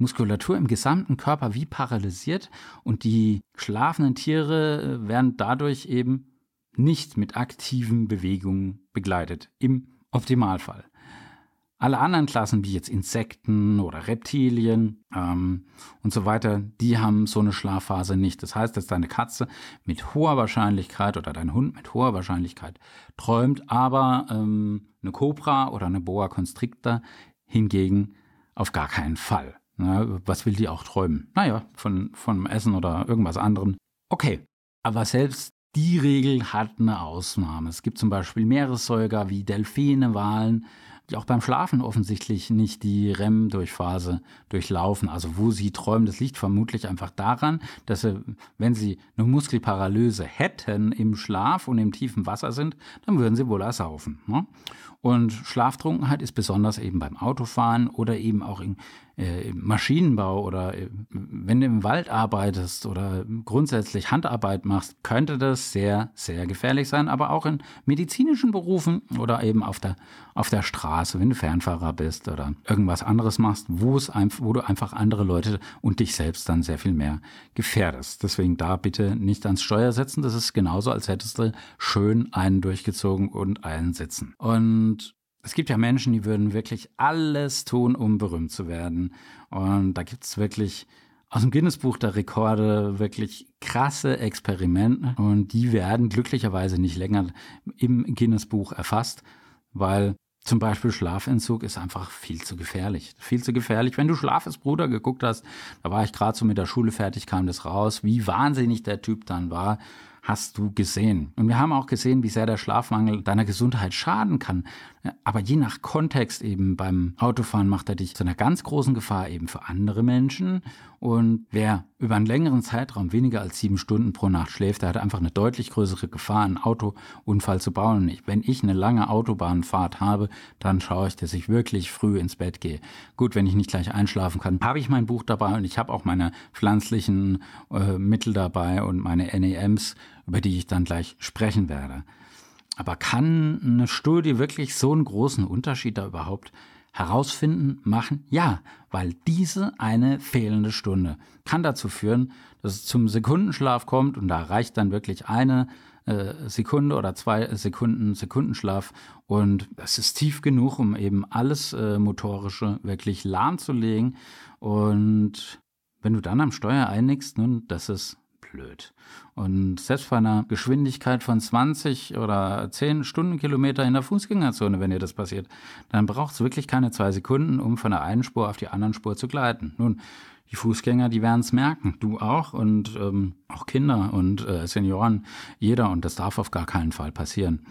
Muskulatur 0.01 0.57
im 0.57 0.67
gesamten 0.67 1.17
Körper 1.17 1.55
wie 1.55 1.67
paralysiert 1.67 2.51
und 2.83 3.05
die 3.05 3.41
schlafenden 3.55 4.15
Tiere 4.15 4.83
äh, 4.83 5.09
werden 5.09 5.37
dadurch 5.37 5.87
eben 5.87 6.27
nicht 6.77 7.17
mit 7.17 7.37
aktiven 7.37 8.09
Bewegungen 8.09 8.89
begleitet, 8.93 9.51
im 9.59 9.89
Optimalfall. 10.11 10.85
Alle 11.79 11.99
anderen 11.99 12.27
Klassen, 12.27 12.65
wie 12.65 12.75
jetzt 12.75 12.91
Insekten 12.91 13.81
oder 13.81 14.07
Reptilien 14.07 15.03
ähm, 15.15 15.65
und 16.03 16.13
so 16.13 16.27
weiter, 16.27 16.61
die 16.81 16.99
haben 16.99 17.27
so 17.27 17.41
eine 17.41 17.53
Schlafphase 17.53 18.17
nicht. 18.17 18.43
Das 18.43 18.55
heißt, 18.55 18.77
dass 18.77 18.87
deine 18.87 19.09
Katze 19.09 19.49
mit 19.85 20.15
hoher 20.15 20.37
Wahrscheinlichkeit 20.37 21.17
oder 21.17 21.33
dein 21.33 21.55
Hund 21.55 21.77
mit 21.77 21.95
hoher 21.95 22.13
Wahrscheinlichkeit 22.13 22.79
träumt, 23.17 23.71
aber 23.71 24.27
ähm, 24.31 24.89
eine 25.03 25.13
Cobra 25.13 25.69
oder 25.71 25.87
eine 25.87 26.01
Boa 26.01 26.29
Constrictor 26.29 27.01
hingegen 27.47 28.15
auf 28.55 28.73
gar 28.73 28.89
keinen 28.89 29.17
Fall. 29.17 29.60
Na, 29.81 30.07
was 30.27 30.45
will 30.45 30.53
die 30.53 30.69
auch 30.69 30.85
träumen? 30.85 31.31
Naja, 31.35 31.65
von, 31.75 32.11
von 32.13 32.45
Essen 32.47 32.75
oder 32.75 33.07
irgendwas 33.09 33.39
anderem. 33.39 33.77
Okay, 34.11 34.41
aber 34.83 35.07
selbst 35.07 35.55
die 35.75 35.99
Regel 35.99 36.53
hat 36.53 36.73
eine 36.79 37.01
Ausnahme. 37.01 37.71
Es 37.71 37.83
gibt 37.83 37.97
zum 37.97 38.11
Beispiel 38.11 38.45
Meeressäuger 38.45 39.31
wie 39.31 39.45
Delfine, 39.45 40.15
Walen, 40.15 40.67
die 41.09 41.17
auch 41.17 41.25
beim 41.25 41.41
Schlafen 41.41 41.81
offensichtlich 41.81 42.51
nicht 42.51 42.83
die 42.83 43.11
REM-Durchphase 43.11 44.21
durchlaufen. 44.49 45.09
Also 45.09 45.37
wo 45.37 45.51
sie 45.51 45.71
träumen, 45.71 46.07
das 46.07 46.21
liegt 46.21 46.37
vermutlich 46.37 46.87
einfach 46.87 47.11
daran, 47.11 47.61
dass 47.87 48.03
sie, 48.03 48.21
wenn 48.59 48.75
sie 48.75 48.99
eine 49.17 49.27
Muskelparalyse 49.27 50.25
hätten 50.25 50.93
im 50.93 51.17
Schlaf 51.17 51.69
und 51.69 51.79
im 51.79 51.93
tiefen 51.93 52.27
Wasser 52.27 52.53
sind, 52.53 52.77
dann 53.07 53.19
würden 53.19 53.35
sie 53.35 53.49
wohl 53.49 53.63
ersaufen. 53.63 54.21
Ne? 54.27 54.47
Und 55.03 55.33
Schlaftrunkenheit 55.33 56.21
ist 56.21 56.33
besonders 56.33 56.79
eben 56.79 56.99
beim 56.99 57.17
Autofahren 57.17 57.89
oder 57.89 58.19
eben 58.19 58.43
auch 58.43 58.61
in 58.61 58.77
äh, 59.21 59.53
Maschinenbau 59.53 60.43
oder 60.43 60.75
äh, 60.75 60.89
wenn 61.11 61.61
du 61.61 61.67
im 61.67 61.83
Wald 61.83 62.09
arbeitest 62.09 62.87
oder 62.87 63.25
grundsätzlich 63.45 64.11
Handarbeit 64.11 64.65
machst, 64.65 64.97
könnte 65.03 65.37
das 65.37 65.73
sehr, 65.73 66.11
sehr 66.15 66.47
gefährlich 66.47 66.89
sein, 66.89 67.09
aber 67.09 67.31
auch 67.31 67.45
in 67.45 67.63
medizinischen 67.85 68.51
Berufen 68.51 69.03
oder 69.19 69.43
eben 69.43 69.63
auf 69.63 69.79
der, 69.79 69.97
auf 70.35 70.49
der 70.49 70.63
Straße, 70.63 71.21
wenn 71.21 71.29
du 71.29 71.35
Fernfahrer 71.35 71.93
bist 71.93 72.29
oder 72.29 72.55
irgendwas 72.67 73.03
anderes 73.03 73.39
machst, 73.39 73.67
wo, 73.69 73.97
es 73.97 74.09
einfach, 74.09 74.43
wo 74.43 74.53
du 74.55 74.67
einfach 74.67 74.93
andere 74.95 75.25
Leute 75.25 75.61
und 75.83 76.01
dich 76.01 76.15
selbst 76.15 76.49
dann 76.49 76.63
sehr 76.63 76.79
viel 76.79 76.95
mehr 76.95 77.21
gefährdest. 77.55 78.23
Deswegen 78.23 78.57
da 78.57 78.77
bitte 78.77 79.17
nicht 79.17 79.45
ans 79.45 79.63
Steuer 79.63 79.93
setzen. 79.93 80.23
Das 80.23 80.35
ist 80.35 80.55
genauso, 80.55 80.91
als 80.91 81.09
hättest 81.09 81.39
du 81.39 81.53
schön 81.79 82.33
einen 82.33 82.63
durchgezogen 82.63 83.29
und 83.29 83.65
einen 83.65 83.93
sitzen. 83.93 84.35
Und 84.39 84.90
es 85.43 85.55
gibt 85.55 85.71
ja 85.71 85.77
Menschen, 85.77 86.13
die 86.13 86.25
würden 86.25 86.53
wirklich 86.53 86.91
alles 86.97 87.65
tun, 87.65 87.95
um 87.95 88.19
berühmt 88.19 88.51
zu 88.51 88.69
werden. 88.69 89.15
Und 89.51 89.95
da 89.95 90.03
gibt 90.03 90.25
es 90.25 90.39
wirklich 90.39 90.87
aus 91.31 91.43
dem 91.43 91.51
Guinness-Buch 91.51 91.97
der 91.97 92.17
Rekorde 92.17 92.99
wirklich 92.99 93.47
krasse 93.61 94.19
Experimente. 94.19 95.15
Und 95.17 95.53
die 95.53 95.73
werden 95.73 96.09
glücklicherweise 96.09 96.81
nicht 96.81 96.97
länger 96.97 97.29
im 97.77 98.15
Guinness-Buch 98.15 98.73
erfasst, 98.73 99.23
weil 99.73 100.17
zum 100.43 100.59
Beispiel 100.59 100.91
Schlafentzug 100.91 101.63
ist 101.63 101.79
einfach 101.79 102.11
viel 102.11 102.41
zu 102.41 102.57
gefährlich. 102.57 103.15
Viel 103.19 103.43
zu 103.43 103.53
gefährlich. 103.53 103.97
Wenn 103.97 104.09
du 104.09 104.15
Schlafes 104.15 104.59
Bruder 104.59 104.89
geguckt 104.89 105.23
hast, 105.23 105.45
da 105.83 105.91
war 105.91 106.03
ich 106.03 106.13
gerade 106.13 106.37
so 106.37 106.45
mit 106.45 106.59
der 106.59 106.67
Schule 106.67 106.93
fertig, 106.93 107.27
kam 107.27 107.47
das 107.47 107.65
raus, 107.65 108.03
wie 108.03 108.27
wahnsinnig 108.27 108.83
der 108.83 109.03
Typ 109.03 109.27
dann 109.27 109.51
war 109.51 109.79
hast 110.23 110.59
du 110.59 110.73
gesehen. 110.73 111.33
Und 111.37 111.49
wir 111.49 111.59
haben 111.59 111.73
auch 111.73 111.87
gesehen, 111.87 112.23
wie 112.23 112.29
sehr 112.29 112.47
der 112.47 112.57
Schlafmangel 112.57 113.23
deiner 113.23 113.45
Gesundheit 113.45 113.95
schaden 113.95 114.39
kann. 114.39 114.65
Aber 115.25 115.41
je 115.41 115.57
nach 115.57 115.81
Kontext 115.81 116.43
eben 116.43 116.77
beim 116.77 117.15
Autofahren 117.17 117.69
macht 117.69 117.89
er 117.89 117.95
dich 117.95 118.15
zu 118.15 118.23
einer 118.23 118.35
ganz 118.35 118.63
großen 118.63 118.93
Gefahr 118.93 119.31
eben 119.31 119.49
für 119.49 119.67
andere 119.67 120.03
Menschen. 120.03 120.63
Und 120.99 121.47
wer 121.51 121.87
über 121.99 122.17
einen 122.17 122.27
längeren 122.27 122.61
Zeitraum 122.61 123.11
weniger 123.13 123.41
als 123.41 123.59
sieben 123.59 123.79
Stunden 123.79 124.13
pro 124.13 124.29
Nacht 124.29 124.51
schläft, 124.51 124.83
der 124.83 124.91
hat 124.91 124.99
einfach 124.99 125.19
eine 125.19 125.31
deutlich 125.31 125.71
größere 125.71 126.09
Gefahr, 126.09 126.45
einen 126.45 126.59
Autounfall 126.59 127.63
zu 127.63 127.73
bauen. 127.73 128.15
Wenn 128.27 128.43
ich 128.45 128.63
eine 128.63 128.75
lange 128.75 129.09
Autobahnfahrt 129.09 130.01
habe, 130.01 130.29
dann 130.59 130.83
schaue 130.83 131.09
ich, 131.09 131.17
dass 131.17 131.33
ich 131.33 131.49
wirklich 131.49 131.91
früh 131.91 132.19
ins 132.19 132.37
Bett 132.37 132.61
gehe. 132.61 132.81
Gut, 133.17 133.35
wenn 133.35 133.47
ich 133.47 133.55
nicht 133.55 133.71
gleich 133.71 133.95
einschlafen 133.95 134.43
kann, 134.43 134.61
habe 134.61 134.79
ich 134.79 134.91
mein 134.91 135.07
Buch 135.07 135.23
dabei 135.23 135.57
und 135.57 135.65
ich 135.65 135.79
habe 135.79 135.91
auch 135.91 136.05
meine 136.05 136.33
pflanzlichen 136.53 137.43
äh, 137.71 137.97
Mittel 137.97 138.35
dabei 138.35 138.83
und 138.83 138.99
meine 138.99 139.29
NEMs, 139.29 139.95
über 140.31 140.41
die 140.41 140.59
ich 140.59 140.69
dann 140.69 140.85
gleich 140.85 141.17
sprechen 141.19 141.69
werde. 141.69 142.05
Aber 142.77 142.95
kann 142.95 143.61
eine 143.65 143.89
Studie 143.89 144.39
wirklich 144.39 144.77
so 144.77 144.93
einen 144.93 145.03
großen 145.03 145.45
Unterschied 145.45 145.99
da 145.99 146.07
überhaupt 146.07 146.53
herausfinden, 146.93 147.81
machen? 147.83 148.25
Ja, 148.31 148.61
weil 148.93 149.15
diese 149.27 149.73
eine 149.81 150.21
fehlende 150.21 150.71
Stunde 150.71 151.17
kann 151.45 151.65
dazu 151.65 151.89
führen, 151.89 152.31
dass 152.63 152.75
es 152.75 152.87
zum 152.87 153.09
Sekundenschlaf 153.09 153.87
kommt 153.87 154.17
und 154.17 154.29
da 154.29 154.41
reicht 154.45 154.77
dann 154.77 154.93
wirklich 154.93 155.27
eine 155.27 155.67
äh, 156.05 156.33
Sekunde 156.47 156.95
oder 156.95 157.17
zwei 157.17 157.53
Sekunden 157.57 158.15
Sekundenschlaf 158.15 158.93
und 159.27 159.69
das 159.75 159.99
ist 159.99 160.15
tief 160.15 160.43
genug, 160.43 160.79
um 160.79 160.95
eben 160.95 161.25
alles 161.25 161.73
äh, 161.73 161.99
Motorische 161.99 162.79
wirklich 162.85 163.25
lahmzulegen 163.25 164.15
und 164.61 165.61
wenn 166.03 166.13
du 166.13 166.21
dann 166.21 166.41
am 166.41 166.53
Steuer 166.53 166.87
einigst, 166.87 167.37
nun, 167.37 167.67
das 167.67 167.89
ist 167.89 168.20
blöd. 168.51 168.93
Und 169.35 169.81
selbst 169.81 170.11
bei 170.11 170.19
einer 170.19 170.45
Geschwindigkeit 170.49 171.23
von 171.23 171.41
20 171.41 172.17
oder 172.17 172.69
10 172.71 173.05
Stundenkilometer 173.05 173.85
in 173.85 173.95
der 173.95 174.03
Fußgängerzone, 174.03 174.81
wenn 174.81 174.91
dir 174.91 174.99
das 174.99 175.13
passiert, 175.13 175.47
dann 175.91 176.07
braucht 176.07 176.35
es 176.35 176.41
wirklich 176.41 176.67
keine 176.67 176.91
zwei 176.91 177.13
Sekunden, 177.13 177.61
um 177.61 177.77
von 177.77 177.91
der 177.91 178.03
einen 178.03 178.23
Spur 178.23 178.49
auf 178.49 178.57
die 178.57 178.69
andere 178.69 178.95
Spur 178.95 179.17
zu 179.17 179.29
gleiten. 179.29 179.75
Nun, 179.79 180.01
die 180.51 180.57
Fußgänger, 180.57 181.09
die 181.09 181.23
werden 181.23 181.41
es 181.41 181.53
merken, 181.53 181.97
du 182.01 182.19
auch 182.19 182.53
und 182.53 182.97
ähm, 182.97 183.35
auch 183.49 183.67
Kinder 183.67 184.13
und 184.13 184.47
äh, 184.47 184.67
Senioren, 184.67 185.25
jeder 185.59 185.91
und 185.91 186.05
das 186.05 186.17
darf 186.17 186.39
auf 186.39 186.51
gar 186.51 186.67
keinen 186.67 186.91
Fall 186.93 187.13
passieren. 187.13 187.65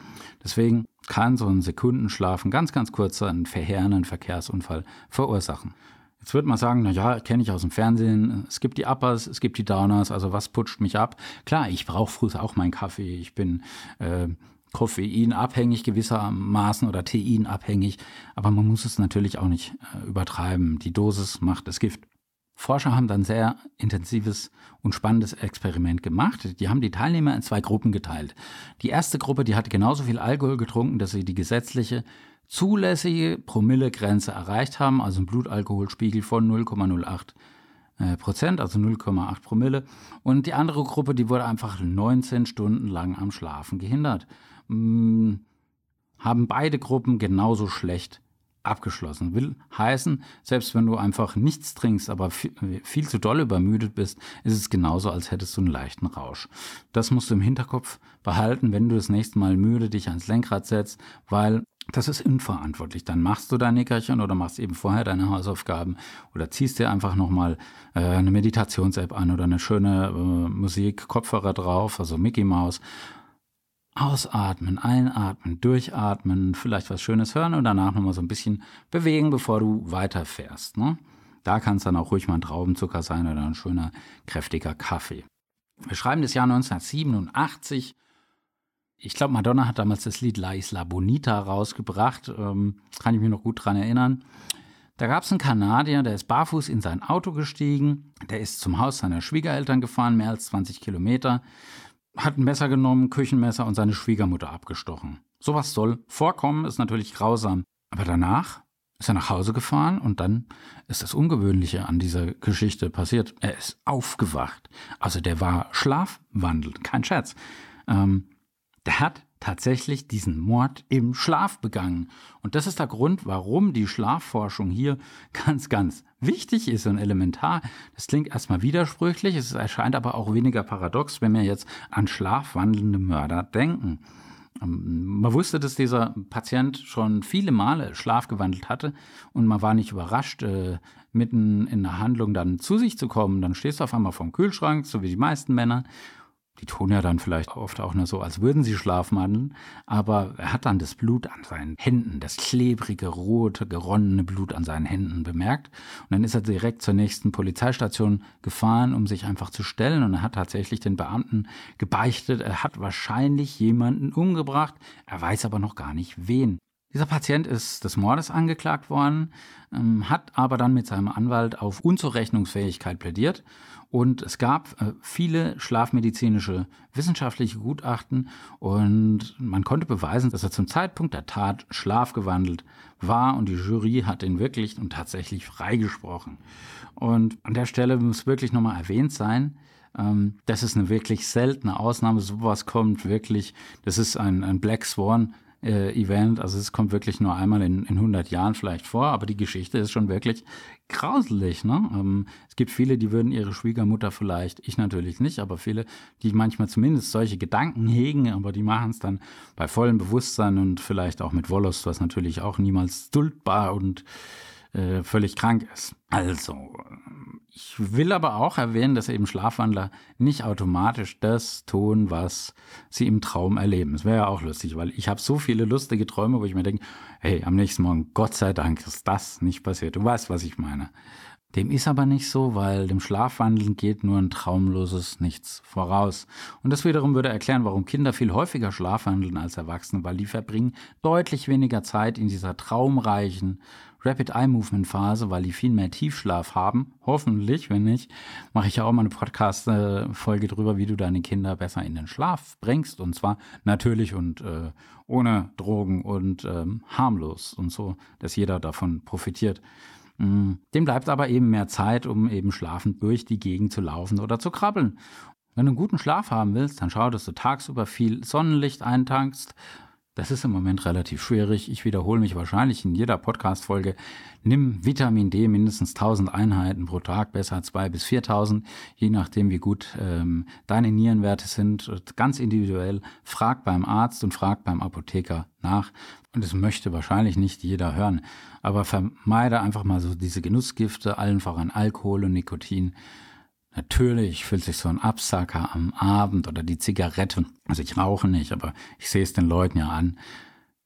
Deswegen 0.44 0.86
kann 1.08 1.36
so 1.36 1.48
ein 1.48 1.62
Sekundenschlaf, 1.62 2.46
ein 2.46 2.52
ganz, 2.52 2.72
ganz 2.72 2.92
kurzer, 2.92 3.28
einen 3.28 3.46
verheerenden 3.46 4.06
Verkehrsunfall 4.06 4.86
verursachen. 5.10 5.74
Jetzt 6.20 6.34
würde 6.34 6.48
man 6.48 6.58
sagen, 6.58 6.82
na 6.84 6.92
ja, 6.92 7.20
kenne 7.20 7.42
ich 7.44 7.52
aus 7.52 7.62
dem 7.62 7.72
Fernsehen. 7.72 8.46
Es 8.48 8.60
gibt 8.60 8.78
die 8.78 8.86
Uppers, 8.86 9.28
es 9.28 9.40
gibt 9.40 9.58
die 9.58 9.66
Downers. 9.66 10.12
Also 10.12 10.34
was 10.34 10.50
putscht 10.50 10.82
mich 10.82 10.98
ab? 10.98 11.16
Klar, 11.46 11.70
ich 11.70 11.86
brauche 11.86 12.12
früh 12.12 12.30
auch 12.38 12.56
meinen 12.56 12.72
Kaffee. 12.72 13.16
Ich 13.16 13.34
bin 13.36 13.64
äh, 14.00 14.28
koffeinabhängig 14.74 15.84
gewissermaßen 15.84 16.88
oder 16.88 17.06
teinabhängig. 17.06 17.98
Aber 18.36 18.52
man 18.52 18.68
muss 18.68 18.86
es 18.86 19.00
natürlich 19.00 19.38
auch 19.38 19.48
nicht 19.48 19.74
äh, 19.94 20.08
übertreiben. 20.08 20.80
Die 20.80 20.92
Dosis 20.92 21.42
macht 21.42 21.68
das 21.68 21.80
Gift. 21.80 22.02
Forscher 22.54 22.94
haben 22.94 23.08
dann 23.08 23.24
sehr 23.24 23.56
intensives 23.78 24.52
und 24.82 24.94
spannendes 24.94 25.32
Experiment 25.32 26.04
gemacht. 26.04 26.60
Die 26.60 26.68
haben 26.68 26.82
die 26.82 26.92
Teilnehmer 26.92 27.34
in 27.34 27.42
zwei 27.42 27.62
Gruppen 27.62 27.94
geteilt. 27.94 28.36
Die 28.82 28.90
erste 28.90 29.18
Gruppe, 29.18 29.46
die 29.46 29.56
hatte 29.56 29.70
genauso 29.70 30.04
viel 30.04 30.20
Alkohol 30.20 30.58
getrunken, 30.58 31.00
dass 31.00 31.12
sie 31.12 31.24
die 31.24 31.36
gesetzliche 31.36 32.04
zulässige 32.50 33.38
Promillegrenze 33.38 34.32
erreicht 34.32 34.80
haben, 34.80 35.02
also 35.02 35.22
ein 35.22 35.28
Blutalkoholspiegel 35.28 36.24
von 36.24 36.52
0,08 36.52 37.34
äh, 38.00 38.18
Prozent, 38.18 38.60
also 38.60 38.80
0,8 38.80 39.42
Promille. 39.42 39.84
Und 40.24 40.48
die 40.48 40.54
andere 40.54 40.84
Gruppe, 40.84 41.14
die 41.14 41.30
wurde 41.30 41.46
einfach 41.46 41.80
19 41.80 42.48
Stunden 42.48 42.88
lang 42.88 43.16
am 43.18 43.32
Schlafen 43.32 43.78
gehindert. 43.78 44.28
Hm, 44.68 45.46
haben 46.18 46.48
beide 46.48 46.80
Gruppen 46.80 47.20
genauso 47.20 47.68
schlecht 47.68 48.22
abgeschlossen. 48.64 49.34
Will 49.34 49.56
heißen, 49.78 50.24
selbst 50.44 50.74
wenn 50.76 50.88
du 50.88 50.98
einfach 50.98 51.36
nichts 51.36 51.76
trinkst, 51.76 52.10
aber 52.10 52.32
viel, 52.32 52.52
viel, 52.84 53.08
zu 53.08 53.20
doll 53.20 53.40
übermüdet 53.42 53.96
bist, 53.96 54.18
ist 54.44 54.54
es 54.54 54.70
genauso, 54.70 55.12
als 55.12 55.32
hättest 55.32 55.56
du 55.56 55.62
einen 55.62 55.70
leichten 55.70 56.08
Rausch. 56.08 56.50
Das 56.92 57.12
musst 57.12 57.30
du 57.30 57.36
im 57.36 57.42
Hinterkopf 57.42 58.00
behalten, 58.24 58.72
wenn 58.72 58.90
du 58.90 58.96
das 58.96 59.10
nächste 59.10 59.40
Mal 59.40 59.56
müde 59.56 59.90
dich 59.90 60.10
ans 60.10 60.28
Lenkrad 60.28 60.66
setzt, 60.66 61.00
weil 61.28 61.64
das 61.92 62.08
ist 62.08 62.22
unverantwortlich. 62.22 63.04
Dann 63.06 63.22
machst 63.22 63.52
du 63.52 63.58
dein 63.58 63.74
Nickerchen 63.76 64.22
oder 64.22 64.36
machst 64.36 64.60
eben 64.60 64.76
vorher 64.76 65.04
deine 65.04 65.30
Hausaufgaben 65.30 65.98
oder 66.36 66.52
ziehst 66.52 66.80
dir 66.80 66.90
einfach 66.90 67.16
nochmal 67.16 67.58
äh, 67.96 68.02
eine 68.02 68.32
Meditations-App 68.32 69.14
an 69.14 69.32
oder 69.32 69.46
eine 69.46 69.60
schöne 69.60 70.08
äh, 70.08 70.12
Musik, 70.12 71.08
Kopfhörer 71.08 71.54
drauf, 71.54 72.00
also 72.00 72.18
Mickey 72.18 72.44
Mouse. 72.44 72.82
Ausatmen, 73.96 74.78
einatmen, 74.78 75.60
durchatmen, 75.60 76.56
vielleicht 76.56 76.90
was 76.90 77.02
Schönes 77.02 77.36
hören 77.36 77.54
und 77.54 77.66
danach 77.66 77.94
nochmal 77.94 78.14
so 78.14 78.22
ein 78.22 78.30
bisschen 78.30 78.64
bewegen, 78.92 79.30
bevor 79.30 79.60
du 79.60 79.82
weiterfährst. 79.92 80.78
Ne? 80.78 80.98
Da 81.44 81.60
kann 81.60 81.78
es 81.78 81.84
dann 81.84 81.98
auch 81.98 82.12
ruhig 82.12 82.28
mal 82.28 82.36
ein 82.36 82.42
Traubenzucker 82.42 83.04
sein 83.04 83.28
oder 83.28 83.42
ein 83.42 83.56
schöner, 83.56 83.92
kräftiger 84.26 84.74
Kaffee. 84.74 85.26
Wir 85.86 85.96
schreiben 85.96 86.22
das 86.22 86.34
Jahr 86.34 86.44
1987 86.44 87.96
ich 89.00 89.14
glaube, 89.14 89.34
Madonna 89.34 89.68
hat 89.68 89.80
damals 89.80 90.04
das 90.04 90.22
Lied 90.22 90.38
La 90.38 90.54
Isla 90.54 90.84
Bonita 90.84 91.40
rausgebracht. 91.40 92.30
Ähm, 92.38 92.82
kann 93.00 93.16
ich 93.16 93.22
mich 93.22 93.30
noch 93.30 93.44
gut 93.44 93.64
dran 93.64 93.78
erinnern. 93.78 94.24
Da 94.98 95.08
gab 95.08 95.24
es 95.24 95.32
einen 95.32 95.40
Kanadier, 95.40 96.04
der 96.04 96.14
ist 96.14 96.26
barfuß 96.26 96.68
in 96.68 96.82
sein 96.82 97.02
Auto 97.02 97.32
gestiegen. 97.32 98.14
Der 98.30 98.42
ist 98.42 98.60
zum 98.60 98.80
Haus 98.80 98.98
seiner 98.98 99.22
Schwiegereltern 99.22 99.80
gefahren, 99.80 100.18
mehr 100.18 100.30
als 100.30 100.48
20 100.48 100.82
Kilometer. 100.82 101.42
Hat 102.18 102.38
ein 102.38 102.44
Messer 102.44 102.68
genommen, 102.68 103.10
Küchenmesser 103.10 103.66
und 103.66 103.76
seine 103.76 103.94
Schwiegermutter 103.94 104.50
abgestochen. 104.50 105.20
Sowas 105.40 105.74
soll 105.74 106.04
vorkommen, 106.08 106.66
ist 106.66 106.80
natürlich 106.80 107.14
grausam. 107.14 107.64
Aber 107.92 108.04
danach 108.04 108.62
ist 109.00 109.08
er 109.08 109.14
nach 109.14 109.30
Hause 109.30 109.54
gefahren 109.54 110.00
und 110.00 110.20
dann 110.20 110.48
ist 110.90 111.02
das 111.02 111.14
Ungewöhnliche 111.14 111.88
an 111.88 112.00
dieser 112.00 112.34
Geschichte 112.34 112.90
passiert. 112.90 113.34
Er 113.40 113.58
ist 113.58 113.80
aufgewacht. 113.86 114.70
Also 115.00 115.22
der 115.22 115.40
war 115.40 115.68
schlafwandelt, 115.72 116.84
kein 116.84 117.06
Scherz. 117.06 117.36
Ähm, 117.88 118.28
der 118.86 119.00
hat 119.00 119.24
tatsächlich 119.40 120.08
diesen 120.08 120.38
Mord 120.38 120.84
im 120.90 121.14
Schlaf 121.14 121.60
begangen. 121.60 122.10
Und 122.42 122.56
das 122.56 122.68
ist 122.68 122.80
der 122.80 122.88
Grund, 122.88 123.26
warum 123.26 123.74
die 123.74 123.88
Schlafforschung 123.88 124.70
hier 124.70 124.98
ganz, 125.34 125.70
ganz 125.70 126.04
wichtig 126.20 126.68
ist 126.68 126.88
und 126.88 126.98
elementar. 126.98 127.62
Das 127.96 128.08
klingt 128.08 128.30
erstmal 128.30 128.62
widersprüchlich, 128.62 129.36
es 129.36 129.54
erscheint 129.54 129.96
aber 129.96 130.16
auch 130.16 130.34
weniger 130.34 130.64
paradox, 130.64 131.22
wenn 131.22 131.34
wir 131.34 131.44
jetzt 131.44 131.68
an 131.90 132.08
schlafwandelnde 132.08 133.00
Mörder 133.00 133.44
denken. 133.44 134.00
Ähm, 134.62 135.06
man 135.22 135.34
wusste, 135.34 135.60
dass 135.60 135.76
dieser 135.76 136.16
Patient 136.30 136.78
schon 136.78 137.24
viele 137.24 137.52
Male 137.52 137.96
schlafgewandelt 137.96 138.70
hatte 138.70 138.94
und 139.32 139.46
man 139.46 139.62
war 139.62 139.74
nicht 139.74 139.92
überrascht, 139.92 140.44
äh, 140.44 140.80
mitten 141.12 141.66
in 141.68 141.84
der 141.84 142.00
Handlung 142.00 142.34
dann 142.34 142.60
zu 142.60 142.78
sich 142.78 142.98
zu 142.98 143.08
kommen. 143.08 143.42
Dann 143.42 143.56
stehst 143.56 143.80
du 143.80 143.84
auf 143.84 143.94
einmal 143.94 144.12
vorm 144.12 144.32
Kühlschrank, 144.32 144.86
so 144.86 145.02
wie 145.02 145.10
die 145.10 145.18
meisten 145.18 145.54
Männer, 145.56 145.84
die 146.60 146.66
tun 146.66 146.92
ja 146.92 147.02
dann 147.02 147.20
vielleicht 147.20 147.56
oft 147.56 147.80
auch 147.80 147.94
nur 147.94 148.08
so, 148.08 148.22
als 148.22 148.42
würden 148.42 148.64
sie 148.64 148.76
schlafwandeln, 148.76 149.56
aber 149.86 150.34
er 150.38 150.54
hat 150.54 150.66
dann 150.66 150.80
das 150.80 150.96
Blut 150.96 151.28
an 151.28 151.44
seinen 151.44 151.76
Händen, 151.78 152.20
das 152.20 152.38
klebrige, 152.38 153.08
rote, 153.08 153.66
geronnene 153.66 154.24
Blut 154.24 154.54
an 154.54 154.64
seinen 154.64 154.86
Händen 154.86 155.24
bemerkt. 155.24 155.70
Und 156.04 156.12
dann 156.12 156.24
ist 156.24 156.36
er 156.36 156.42
direkt 156.42 156.82
zur 156.82 156.94
nächsten 156.94 157.32
Polizeistation 157.32 158.24
gefahren, 158.42 158.94
um 158.94 159.08
sich 159.08 159.26
einfach 159.26 159.50
zu 159.50 159.64
stellen. 159.64 160.04
Und 160.04 160.14
er 160.14 160.22
hat 160.22 160.36
tatsächlich 160.36 160.80
den 160.80 160.98
Beamten 160.98 161.48
gebeichtet, 161.78 162.42
er 162.42 162.64
hat 162.64 162.80
wahrscheinlich 162.80 163.60
jemanden 163.60 164.14
umgebracht, 164.14 164.76
er 165.06 165.22
weiß 165.22 165.46
aber 165.46 165.60
noch 165.60 165.76
gar 165.76 165.94
nicht 165.94 166.28
wen. 166.28 166.60
Dieser 166.94 167.06
Patient 167.06 167.46
ist 167.46 167.84
des 167.84 167.98
Mordes 167.98 168.32
angeklagt 168.32 168.90
worden, 168.90 169.32
ähm, 169.72 170.10
hat 170.10 170.32
aber 170.36 170.58
dann 170.58 170.74
mit 170.74 170.88
seinem 170.88 171.08
Anwalt 171.08 171.62
auf 171.62 171.82
Unzurechnungsfähigkeit 171.82 172.98
plädiert 172.98 173.44
und 173.92 174.22
es 174.22 174.38
gab 174.38 174.80
äh, 174.82 174.94
viele 175.02 175.60
schlafmedizinische 175.60 176.68
wissenschaftliche 176.94 177.60
Gutachten 177.60 178.30
und 178.60 179.36
man 179.40 179.64
konnte 179.64 179.86
beweisen, 179.86 180.32
dass 180.32 180.44
er 180.44 180.52
zum 180.52 180.68
Zeitpunkt 180.68 181.14
der 181.14 181.26
Tat 181.26 181.66
schlafgewandelt 181.70 182.64
war 183.02 183.38
und 183.38 183.50
die 183.50 183.54
Jury 183.54 184.04
hat 184.06 184.24
ihn 184.24 184.40
wirklich 184.40 184.78
und 184.80 184.92
tatsächlich 184.92 185.46
freigesprochen. 185.46 186.38
Und 186.96 187.38
an 187.44 187.54
der 187.54 187.66
Stelle 187.66 187.98
muss 187.98 188.28
wirklich 188.28 188.52
nochmal 188.52 188.78
erwähnt 188.78 189.12
sein, 189.12 189.58
ähm, 189.98 190.36
das 190.46 190.62
ist 190.64 190.78
eine 190.78 190.90
wirklich 190.90 191.28
seltene 191.28 191.80
Ausnahme. 191.80 192.20
Sowas 192.20 192.66
kommt 192.66 193.06
wirklich, 193.06 193.54
das 193.86 193.98
ist 193.98 194.18
ein, 194.18 194.44
ein 194.44 194.60
Black 194.60 194.86
Swan 194.86 195.34
äh, 195.64 195.92
Event. 196.00 196.40
Also 196.40 196.58
es 196.58 196.72
kommt 196.72 196.92
wirklich 196.92 197.20
nur 197.20 197.36
einmal 197.36 197.62
in, 197.62 197.84
in 197.84 197.96
100 197.98 198.30
Jahren 198.32 198.56
vielleicht 198.56 198.86
vor, 198.86 199.08
aber 199.08 199.26
die 199.26 199.38
Geschichte 199.38 199.78
ist 199.78 199.92
schon 199.92 200.08
wirklich 200.08 200.44
grauselig. 200.88 201.64
Ne? 201.64 201.90
Ähm, 201.94 202.28
es 202.48 202.56
gibt 202.56 202.72
viele, 202.72 202.98
die 202.98 203.12
würden 203.12 203.32
ihre 203.32 203.54
Schwiegermutter 203.54 204.12
vielleicht, 204.12 204.68
ich 204.68 204.78
natürlich 204.78 205.20
nicht, 205.20 205.40
aber 205.40 205.58
viele, 205.58 205.86
die 206.24 206.34
manchmal 206.34 206.70
zumindest 206.70 207.12
solche 207.12 207.38
Gedanken 207.38 207.88
hegen, 207.88 208.32
aber 208.32 208.52
die 208.52 208.64
machen 208.64 208.92
es 208.92 209.00
dann 209.00 209.20
bei 209.56 209.68
vollem 209.68 209.98
Bewusstsein 209.98 210.58
und 210.58 210.80
vielleicht 210.80 211.22
auch 211.22 211.32
mit 211.32 211.50
Wollust, 211.50 211.86
was 211.86 212.00
natürlich 212.00 212.42
auch 212.42 212.58
niemals 212.58 213.10
duldbar 213.12 213.74
und 213.74 214.04
äh, 214.74 215.04
völlig 215.04 215.36
krank 215.36 215.68
ist. 215.74 215.96
Also, 216.10 216.56
ich 217.52 217.76
will 217.78 218.12
aber 218.12 218.36
auch 218.36 218.58
erwähnen, 218.58 218.96
dass 218.96 219.10
eben 219.10 219.26
Schlafwandler 219.26 219.92
nicht 220.18 220.44
automatisch 220.44 221.20
das 221.20 221.66
tun, 221.66 222.10
was 222.12 222.54
sie 222.90 223.08
im 223.08 223.22
Traum 223.22 223.58
erleben. 223.58 223.96
Es 223.96 224.06
wäre 224.06 224.18
ja 224.18 224.28
auch 224.28 224.42
lustig, 224.42 224.76
weil 224.76 224.90
ich 224.92 225.10
habe 225.10 225.20
so 225.20 225.40
viele 225.40 225.66
lustige 225.66 226.06
Träume, 226.06 226.40
wo 226.40 226.46
ich 226.46 226.56
mir 226.56 226.64
denke, 226.64 226.84
hey, 227.20 227.44
am 227.44 227.56
nächsten 227.56 227.84
Morgen, 227.84 228.12
Gott 228.14 228.36
sei 228.36 228.54
Dank, 228.54 228.86
ist 228.86 229.08
das 229.08 229.42
nicht 229.42 229.64
passiert. 229.64 229.96
Du 229.96 230.04
weißt, 230.04 230.30
was 230.30 230.44
ich 230.44 230.58
meine. 230.58 230.90
Dem 231.56 231.72
ist 231.72 231.88
aber 231.88 232.06
nicht 232.06 232.30
so, 232.30 232.54
weil 232.54 232.88
dem 232.88 233.00
Schlafwandeln 233.00 233.76
geht 233.76 234.04
nur 234.04 234.20
ein 234.20 234.30
traumloses 234.30 235.20
Nichts 235.20 235.64
voraus. 235.66 236.28
Und 236.62 236.72
das 236.72 236.86
wiederum 236.86 237.16
würde 237.16 237.30
erklären, 237.30 237.66
warum 237.66 237.86
Kinder 237.86 238.14
viel 238.14 238.32
häufiger 238.32 238.72
schlafwandeln 238.72 239.36
als 239.36 239.58
Erwachsene, 239.58 240.04
weil 240.04 240.16
die 240.16 240.28
verbringen 240.28 240.76
deutlich 241.02 241.48
weniger 241.48 241.82
Zeit 241.82 242.20
in 242.20 242.28
dieser 242.28 242.56
traumreichen, 242.56 243.60
Rapid 244.02 244.30
Eye 244.30 244.48
Movement 244.48 244.88
Phase, 244.88 245.30
weil 245.30 245.44
die 245.44 245.52
viel 245.52 245.72
mehr 245.72 245.92
Tiefschlaf 245.92 246.56
haben. 246.56 246.94
Hoffentlich, 247.06 247.70
wenn 247.70 247.84
nicht, 247.84 248.12
mache 248.54 248.68
ich 248.68 248.78
ja 248.78 248.86
auch 248.86 248.92
mal 248.92 249.02
eine 249.02 249.10
Podcast-Folge 249.10 250.48
drüber, 250.48 250.78
wie 250.78 250.86
du 250.86 250.96
deine 250.96 251.22
Kinder 251.22 251.56
besser 251.56 251.84
in 251.84 251.96
den 251.96 252.08
Schlaf 252.08 252.58
bringst. 252.62 253.02
Und 253.02 253.16
zwar 253.16 253.38
natürlich 253.66 254.14
und 254.14 254.40
äh, 254.42 254.72
ohne 255.08 255.50
Drogen 255.58 256.04
und 256.04 256.46
ähm, 256.46 256.84
harmlos 256.88 257.54
und 257.54 257.72
so, 257.72 257.98
dass 258.20 258.36
jeder 258.36 258.60
davon 258.60 259.02
profitiert. 259.04 259.62
Mm, 260.20 260.56
dem 260.74 260.86
bleibt 260.86 261.10
aber 261.10 261.30
eben 261.30 261.50
mehr 261.50 261.68
Zeit, 261.68 262.06
um 262.06 262.30
eben 262.30 262.52
schlafend 262.52 263.02
durch 263.02 263.26
die 263.26 263.40
Gegend 263.40 263.74
zu 263.74 263.82
laufen 263.82 264.20
oder 264.20 264.38
zu 264.38 264.52
krabbeln. 264.52 265.00
Wenn 265.56 265.66
du 265.66 265.72
einen 265.72 265.78
guten 265.78 265.98
Schlaf 265.98 266.30
haben 266.30 266.54
willst, 266.54 266.82
dann 266.82 266.90
schau, 266.90 267.10
dass 267.10 267.26
du 267.26 267.32
tagsüber 267.32 267.86
viel 267.86 268.24
Sonnenlicht 268.24 268.82
eintankst, 268.82 269.56
das 270.20 270.32
ist 270.32 270.44
im 270.44 270.52
Moment 270.52 270.86
relativ 270.86 271.24
schwierig. 271.24 271.72
Ich 271.72 271.86
wiederhole 271.86 272.20
mich 272.20 272.36
wahrscheinlich 272.36 272.84
in 272.84 272.94
jeder 272.94 273.18
Podcast-Folge. 273.18 273.96
Nimm 274.44 274.86
Vitamin 274.86 275.30
D 275.30 275.48
mindestens 275.48 275.92
1000 275.92 276.34
Einheiten 276.34 276.88
pro 276.88 277.00
Tag, 277.00 277.32
besser 277.32 277.64
2 277.64 277.88
bis 277.88 278.04
4000, 278.04 278.68
je 278.98 279.10
nachdem, 279.10 279.50
wie 279.50 279.60
gut 279.60 279.98
ähm, 279.98 280.46
deine 280.68 280.92
Nierenwerte 280.92 281.48
sind. 281.48 281.90
Ganz 282.18 282.40
individuell. 282.40 283.00
Frag 283.24 283.64
beim 283.64 283.86
Arzt 283.86 284.22
und 284.26 284.34
frag 284.34 284.66
beim 284.66 284.82
Apotheker 284.82 285.48
nach. 285.62 285.94
Und 286.36 286.44
das 286.44 286.54
möchte 286.54 286.92
wahrscheinlich 286.92 287.38
nicht 287.38 287.64
jeder 287.64 287.96
hören. 287.96 288.20
Aber 288.62 288.84
vermeide 288.84 289.62
einfach 289.62 289.86
mal 289.86 290.02
so 290.02 290.16
diese 290.16 290.42
Genussgifte, 290.42 291.18
allen 291.18 291.40
voran 291.40 291.72
Alkohol 291.72 292.26
und 292.26 292.34
Nikotin. 292.34 292.94
Natürlich 293.80 294.44
fühlt 294.44 294.66
sich 294.66 294.76
so 294.76 294.90
ein 294.90 295.00
Absacker 295.00 295.70
am 295.74 295.94
Abend 295.94 296.50
oder 296.50 296.64
die 296.64 296.78
Zigarette, 296.78 297.46
also 297.66 297.82
ich 297.82 297.96
rauche 297.96 298.28
nicht, 298.28 298.52
aber 298.52 298.74
ich 298.98 299.10
sehe 299.10 299.24
es 299.24 299.32
den 299.32 299.48
Leuten 299.48 299.78
ja 299.78 299.88
an, 299.88 300.20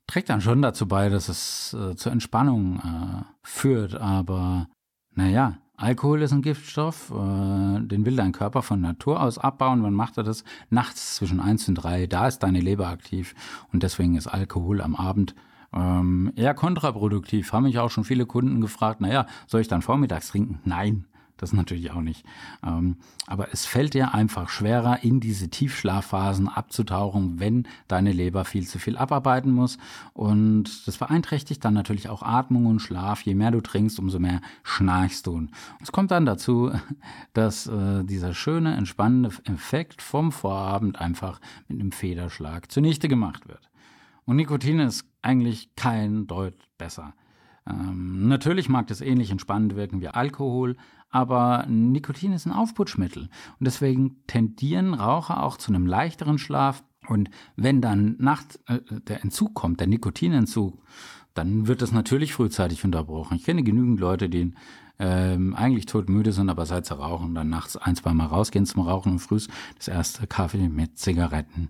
trägt 0.06 0.29
dann 0.29 0.41
schon 0.41 0.62
dazu 0.62 0.88
bei, 0.88 1.10
dass 1.10 1.27
es 1.27 1.73
äh, 1.73 1.95
zur 1.95 2.12
Entspannung 2.12 2.77
äh, 2.77 3.23
führt. 3.41 3.95
Aber 3.95 4.67
naja, 5.15 5.58
Alkohol 5.75 6.21
ist 6.21 6.34
ein 6.34 6.43
Giftstoff, 6.43 7.10
äh, 7.10 7.79
den 7.79 8.06
will 8.06 8.15
dein 8.15 8.32
Körper 8.32 8.62
von 8.62 8.79
Natur 8.79 9.23
aus 9.23 9.39
abbauen. 9.39 9.82
Wann 9.82 9.95
macht 9.95 10.17
er 10.17 10.23
das? 10.23 10.43
Nachts 10.69 11.15
zwischen 11.15 11.39
eins 11.39 11.67
und 11.67 11.73
drei, 11.73 12.06
da 12.06 12.27
ist 12.27 12.43
deine 12.43 12.62
Leber 12.62 12.89
aktiv 12.89 13.34
und 13.71 13.82
deswegen 13.82 14.15
ist 14.17 14.27
Alkohol 14.27 14.82
am 14.82 14.95
Abend 14.95 15.34
ähm, 15.73 16.32
eher 16.36 16.53
kontraproduktiv. 16.53 17.53
Haben 17.53 17.63
mich 17.63 17.79
auch 17.79 17.89
schon 17.89 18.03
viele 18.03 18.27
Kunden 18.27 18.62
gefragt, 18.62 19.01
naja, 19.01 19.25
soll 19.47 19.62
ich 19.62 19.67
dann 19.67 19.82
vormittags 19.82 20.27
trinken? 20.27 20.60
Nein, 20.63 21.08
das 21.38 21.54
natürlich 21.54 21.91
auch 21.91 22.02
nicht. 22.02 22.26
Ähm, 22.65 22.98
aber 23.28 23.52
es 23.52 23.65
fällt 23.65 23.93
dir 23.93 24.13
einfach 24.13 24.50
schwerer, 24.50 25.04
in 25.04 25.19
diese 25.19 25.50
Tiefschlafphasen 25.50 26.48
abzutauchen, 26.48 27.39
wenn 27.39 27.67
deine 27.88 28.12
Leber 28.12 28.46
viel 28.46 28.67
zu 28.67 28.80
viel 28.80 28.98
abarbeiten 28.98 29.52
muss. 29.52 29.78
Und 30.13 30.88
das 30.88 30.98
beeinträchtigt 30.98 31.63
dann 31.65 31.74
natürlich 31.74 32.10
auch 32.10 32.24
Atmung 32.24 32.65
und 32.65 32.80
Schlaf. 32.80 33.22
Je 33.22 33.36
mehr 33.36 33.52
du 33.52 33.62
trinkst, 33.62 34.00
umso 34.00 34.19
mehr 34.19 34.41
schnarchst 34.63 35.28
du. 35.28 35.34
Und 35.34 35.52
es 35.82 35.91
kommt 35.91 36.12
dann 36.12 36.26
dazu, 36.26 36.72
dass 37.34 37.67
äh, 37.67 38.04
dieser 38.04 38.34
schöne, 38.34 38.76
entspannende 38.76 39.32
Effekt 39.46 40.02
vom 40.02 40.32
Vorabend 40.32 41.00
einfach 41.00 41.39
mit 41.67 41.80
einem 41.80 41.91
Federschlag 41.91 42.72
zunichte 42.72 43.08
gemacht 43.08 43.48
wird. 43.48 43.69
Und 44.26 44.38
Nikotin 44.38 44.80
ist 44.80 45.06
eigentlich 45.22 45.76
kein 45.76 46.28
Deut 46.28 46.56
besser. 46.78 47.13
Ähm, 47.67 48.28
natürlich 48.28 48.69
mag 48.69 48.88
das 48.88 49.02
ähnlich 49.02 49.32
entspannend 49.32 49.76
wirken 49.76 50.02
wie 50.02 50.10
Alkohol, 50.10 50.76
aber 51.13 51.67
Nikotin 51.67 52.34
ist 52.34 52.47
ein 52.47 52.52
Aufputschmittel 52.52 53.23
und 53.23 53.65
deswegen 53.65 54.17
tendieren 54.26 54.95
Raucher 54.95 55.43
auch 55.43 55.58
zu 55.58 55.71
einem 55.71 55.86
leichteren 55.86 56.39
Schlaf. 56.39 56.84
Und 57.08 57.30
wenn 57.56 57.82
dann 57.82 58.15
nachts 58.17 58.60
äh, 58.65 58.80
der 59.08 59.23
Entzug 59.23 59.54
kommt, 59.54 59.80
der 59.80 59.88
Nikotinentzug, 59.88 60.82
dann 61.36 61.67
wird 61.67 61.84
das 61.84 61.91
natürlich 61.91 62.34
frühzeitig 62.34 62.84
unterbrochen. 62.84 63.38
Ich 63.38 63.43
kenne 63.43 63.63
genügend 63.63 63.99
Leute, 63.99 64.28
die 64.28 64.54
ähm, 64.99 65.56
eigentlich 65.56 65.86
todmüde 65.86 66.32
sind, 66.32 66.49
aber 66.49 66.65
seit 66.65 66.86
sie 66.86 66.95
rauchen, 66.95 67.34
dann 67.34 67.49
nachts 67.49 67.77
ein, 67.77 67.95
zwei 67.95 68.13
Mal 68.13 68.27
rausgehen 68.27 68.65
zum 68.65 68.84
Rauchen 68.84 69.13
und 69.13 69.19
früh 69.19 69.39
das 69.77 69.88
erste 69.88 70.27
Kaffee 70.27 70.69
mit 70.69 70.97
Zigaretten. 70.97 71.69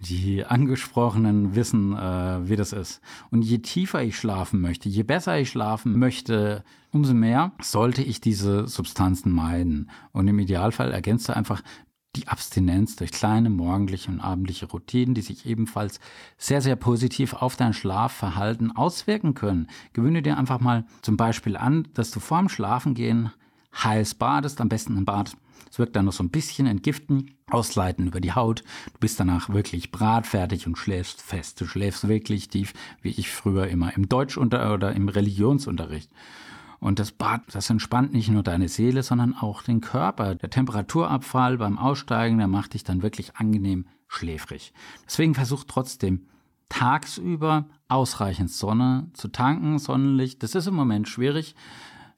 Die 0.00 0.44
Angesprochenen 0.44 1.54
wissen, 1.54 1.92
äh, 1.96 2.48
wie 2.48 2.56
das 2.56 2.72
ist. 2.72 3.00
Und 3.30 3.42
je 3.42 3.58
tiefer 3.58 4.02
ich 4.02 4.16
schlafen 4.16 4.60
möchte, 4.60 4.88
je 4.88 5.02
besser 5.02 5.38
ich 5.38 5.50
schlafen 5.50 5.98
möchte, 5.98 6.64
umso 6.92 7.14
mehr 7.14 7.52
sollte 7.60 8.02
ich 8.02 8.20
diese 8.20 8.66
Substanzen 8.66 9.32
meiden. 9.32 9.90
Und 10.12 10.28
im 10.28 10.38
Idealfall 10.38 10.92
ergänzt 10.92 11.28
du 11.28 11.36
einfach 11.36 11.62
die 12.14 12.28
Abstinenz 12.28 12.96
durch 12.96 13.10
kleine 13.10 13.48
morgendliche 13.48 14.10
und 14.10 14.20
abendliche 14.20 14.66
Routinen, 14.66 15.14
die 15.14 15.22
sich 15.22 15.46
ebenfalls 15.46 15.98
sehr, 16.36 16.60
sehr 16.60 16.76
positiv 16.76 17.32
auf 17.32 17.56
dein 17.56 17.72
Schlafverhalten 17.72 18.70
auswirken 18.70 19.34
können. 19.34 19.68
Gewöhne 19.94 20.20
dir 20.20 20.36
einfach 20.36 20.60
mal 20.60 20.84
zum 21.00 21.16
Beispiel 21.16 21.56
an, 21.56 21.88
dass 21.94 22.10
du 22.10 22.20
vorm 22.20 22.50
Schlafengehen 22.50 23.30
heiß 23.74 24.14
badest, 24.16 24.60
am 24.60 24.68
besten 24.68 24.98
im 24.98 25.06
Bad 25.06 25.34
Es 25.70 25.78
wirkt 25.78 25.96
dann 25.96 26.04
noch 26.04 26.12
so 26.12 26.22
ein 26.22 26.28
bisschen 26.28 26.66
entgiften, 26.66 27.30
ausleiten 27.48 28.08
über 28.08 28.20
die 28.20 28.32
Haut. 28.32 28.62
Du 28.92 29.00
bist 29.00 29.18
danach 29.18 29.48
wirklich 29.48 29.90
bratfertig 29.90 30.66
und 30.66 30.76
schläfst 30.76 31.22
fest. 31.22 31.58
Du 31.62 31.66
schläfst 31.66 32.08
wirklich 32.08 32.48
tief, 32.48 32.74
wie 33.00 33.08
ich 33.08 33.30
früher 33.30 33.68
immer 33.68 33.96
im 33.96 34.10
Deutschunter 34.10 34.74
oder 34.74 34.92
im 34.92 35.08
Religionsunterricht. 35.08 36.10
Und 36.82 36.98
das 36.98 37.12
Bad, 37.12 37.42
das 37.52 37.70
entspannt 37.70 38.12
nicht 38.12 38.28
nur 38.28 38.42
deine 38.42 38.68
Seele, 38.68 39.04
sondern 39.04 39.36
auch 39.36 39.62
den 39.62 39.80
Körper. 39.80 40.34
Der 40.34 40.50
Temperaturabfall 40.50 41.56
beim 41.56 41.78
Aussteigen, 41.78 42.38
der 42.38 42.48
macht 42.48 42.74
dich 42.74 42.82
dann 42.82 43.02
wirklich 43.02 43.36
angenehm 43.36 43.86
schläfrig. 44.08 44.74
Deswegen 45.06 45.36
versuch 45.36 45.62
trotzdem 45.62 46.26
tagsüber 46.68 47.66
ausreichend 47.86 48.50
Sonne 48.50 49.08
zu 49.12 49.28
tanken, 49.28 49.78
Sonnenlicht. 49.78 50.42
Das 50.42 50.56
ist 50.56 50.66
im 50.66 50.74
Moment 50.74 51.06
schwierig, 51.06 51.54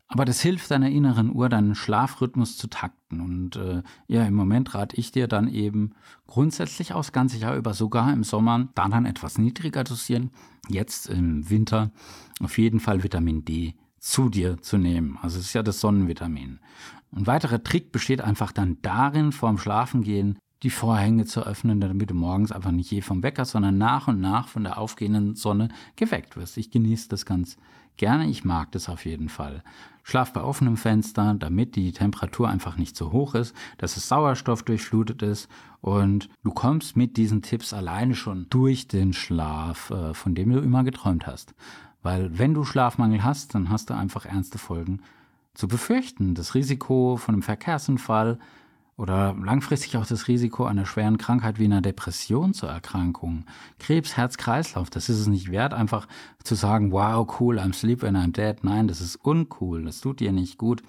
aber 0.08 0.24
das 0.24 0.40
hilft 0.40 0.70
deiner 0.70 0.88
inneren 0.88 1.34
Uhr, 1.34 1.50
deinen 1.50 1.74
Schlafrhythmus 1.74 2.56
zu 2.56 2.68
takten. 2.68 3.20
Und 3.20 3.56
äh, 3.56 3.82
ja, 4.06 4.24
im 4.24 4.34
Moment 4.34 4.74
rate 4.74 4.96
ich 4.96 5.12
dir 5.12 5.28
dann 5.28 5.46
eben 5.46 5.90
grundsätzlich 6.26 6.94
aus 6.94 7.12
ganze 7.12 7.36
Jahr 7.36 7.54
über, 7.54 7.74
sogar 7.74 8.10
im 8.14 8.24
Sommer, 8.24 8.68
da 8.74 8.88
dann 8.88 9.04
etwas 9.04 9.36
niedriger 9.36 9.84
dosieren. 9.84 10.30
Jetzt 10.70 11.10
im 11.10 11.50
Winter 11.50 11.90
auf 12.40 12.56
jeden 12.56 12.80
Fall 12.80 13.02
Vitamin 13.02 13.44
D 13.44 13.74
zu 14.04 14.28
dir 14.28 14.60
zu 14.60 14.76
nehmen. 14.76 15.18
Also 15.22 15.38
es 15.38 15.46
ist 15.46 15.54
ja 15.54 15.62
das 15.62 15.80
Sonnenvitamin. 15.80 16.60
Ein 17.16 17.26
weiterer 17.26 17.64
Trick 17.64 17.90
besteht 17.90 18.20
einfach 18.20 18.52
dann 18.52 18.76
darin, 18.82 19.32
vorm 19.32 19.56
Schlafengehen 19.56 20.38
die 20.62 20.70
Vorhänge 20.70 21.24
zu 21.24 21.42
öffnen, 21.46 21.80
damit 21.80 22.10
du 22.10 22.14
morgens 22.14 22.52
einfach 22.52 22.70
nicht 22.70 22.90
je 22.90 23.00
vom 23.00 23.22
Wecker, 23.22 23.46
sondern 23.46 23.78
nach 23.78 24.06
und 24.06 24.20
nach 24.20 24.48
von 24.48 24.64
der 24.64 24.76
aufgehenden 24.76 25.36
Sonne 25.36 25.68
geweckt 25.96 26.36
wirst. 26.36 26.58
Ich 26.58 26.70
genieße 26.70 27.08
das 27.08 27.24
ganz 27.24 27.56
gerne, 27.96 28.28
ich 28.28 28.44
mag 28.44 28.72
das 28.72 28.90
auf 28.90 29.06
jeden 29.06 29.30
Fall. 29.30 29.62
Schlaf 30.02 30.34
bei 30.34 30.42
offenem 30.42 30.76
Fenster, 30.76 31.34
damit 31.38 31.74
die 31.74 31.92
Temperatur 31.92 32.50
einfach 32.50 32.76
nicht 32.76 32.96
so 32.96 33.10
hoch 33.10 33.34
ist, 33.34 33.54
dass 33.78 33.96
es 33.96 34.08
Sauerstoff 34.08 34.62
durchflutet 34.64 35.22
ist 35.22 35.48
und 35.80 36.28
du 36.42 36.50
kommst 36.50 36.94
mit 36.94 37.16
diesen 37.16 37.40
Tipps 37.40 37.72
alleine 37.72 38.14
schon 38.14 38.48
durch 38.50 38.86
den 38.86 39.14
Schlaf, 39.14 39.90
äh, 39.90 40.12
von 40.12 40.34
dem 40.34 40.50
du 40.50 40.60
immer 40.60 40.84
geträumt 40.84 41.26
hast. 41.26 41.54
Weil 42.04 42.38
wenn 42.38 42.54
du 42.54 42.62
Schlafmangel 42.62 43.24
hast, 43.24 43.56
dann 43.56 43.70
hast 43.70 43.90
du 43.90 43.94
einfach 43.94 44.26
ernste 44.26 44.58
Folgen 44.58 45.00
zu 45.54 45.66
befürchten. 45.66 46.34
Das 46.34 46.54
Risiko 46.54 47.16
von 47.16 47.34
einem 47.34 47.42
Verkehrsunfall, 47.42 48.38
oder 48.96 49.34
langfristig 49.34 49.96
auch 49.96 50.06
das 50.06 50.28
Risiko 50.28 50.66
einer 50.66 50.86
schweren 50.86 51.18
Krankheit 51.18 51.58
wie 51.58 51.64
einer 51.64 51.80
Depression 51.80 52.54
zur 52.54 52.68
Erkrankung. 52.68 53.44
Krebs, 53.78 54.16
Herz-Kreislauf, 54.16 54.88
das 54.88 55.08
ist 55.08 55.18
es 55.18 55.26
nicht 55.26 55.50
wert, 55.50 55.74
einfach 55.74 56.06
zu 56.44 56.54
sagen, 56.54 56.92
wow, 56.92 57.26
cool, 57.40 57.58
I'm 57.58 57.74
sleep 57.74 58.02
when 58.02 58.16
I'm 58.16 58.32
dead. 58.32 58.62
Nein, 58.62 58.86
das 58.86 59.00
ist 59.00 59.16
uncool, 59.16 59.84
das 59.84 60.00
tut 60.00 60.20
dir 60.20 60.30
nicht 60.30 60.58
gut. 60.58 60.82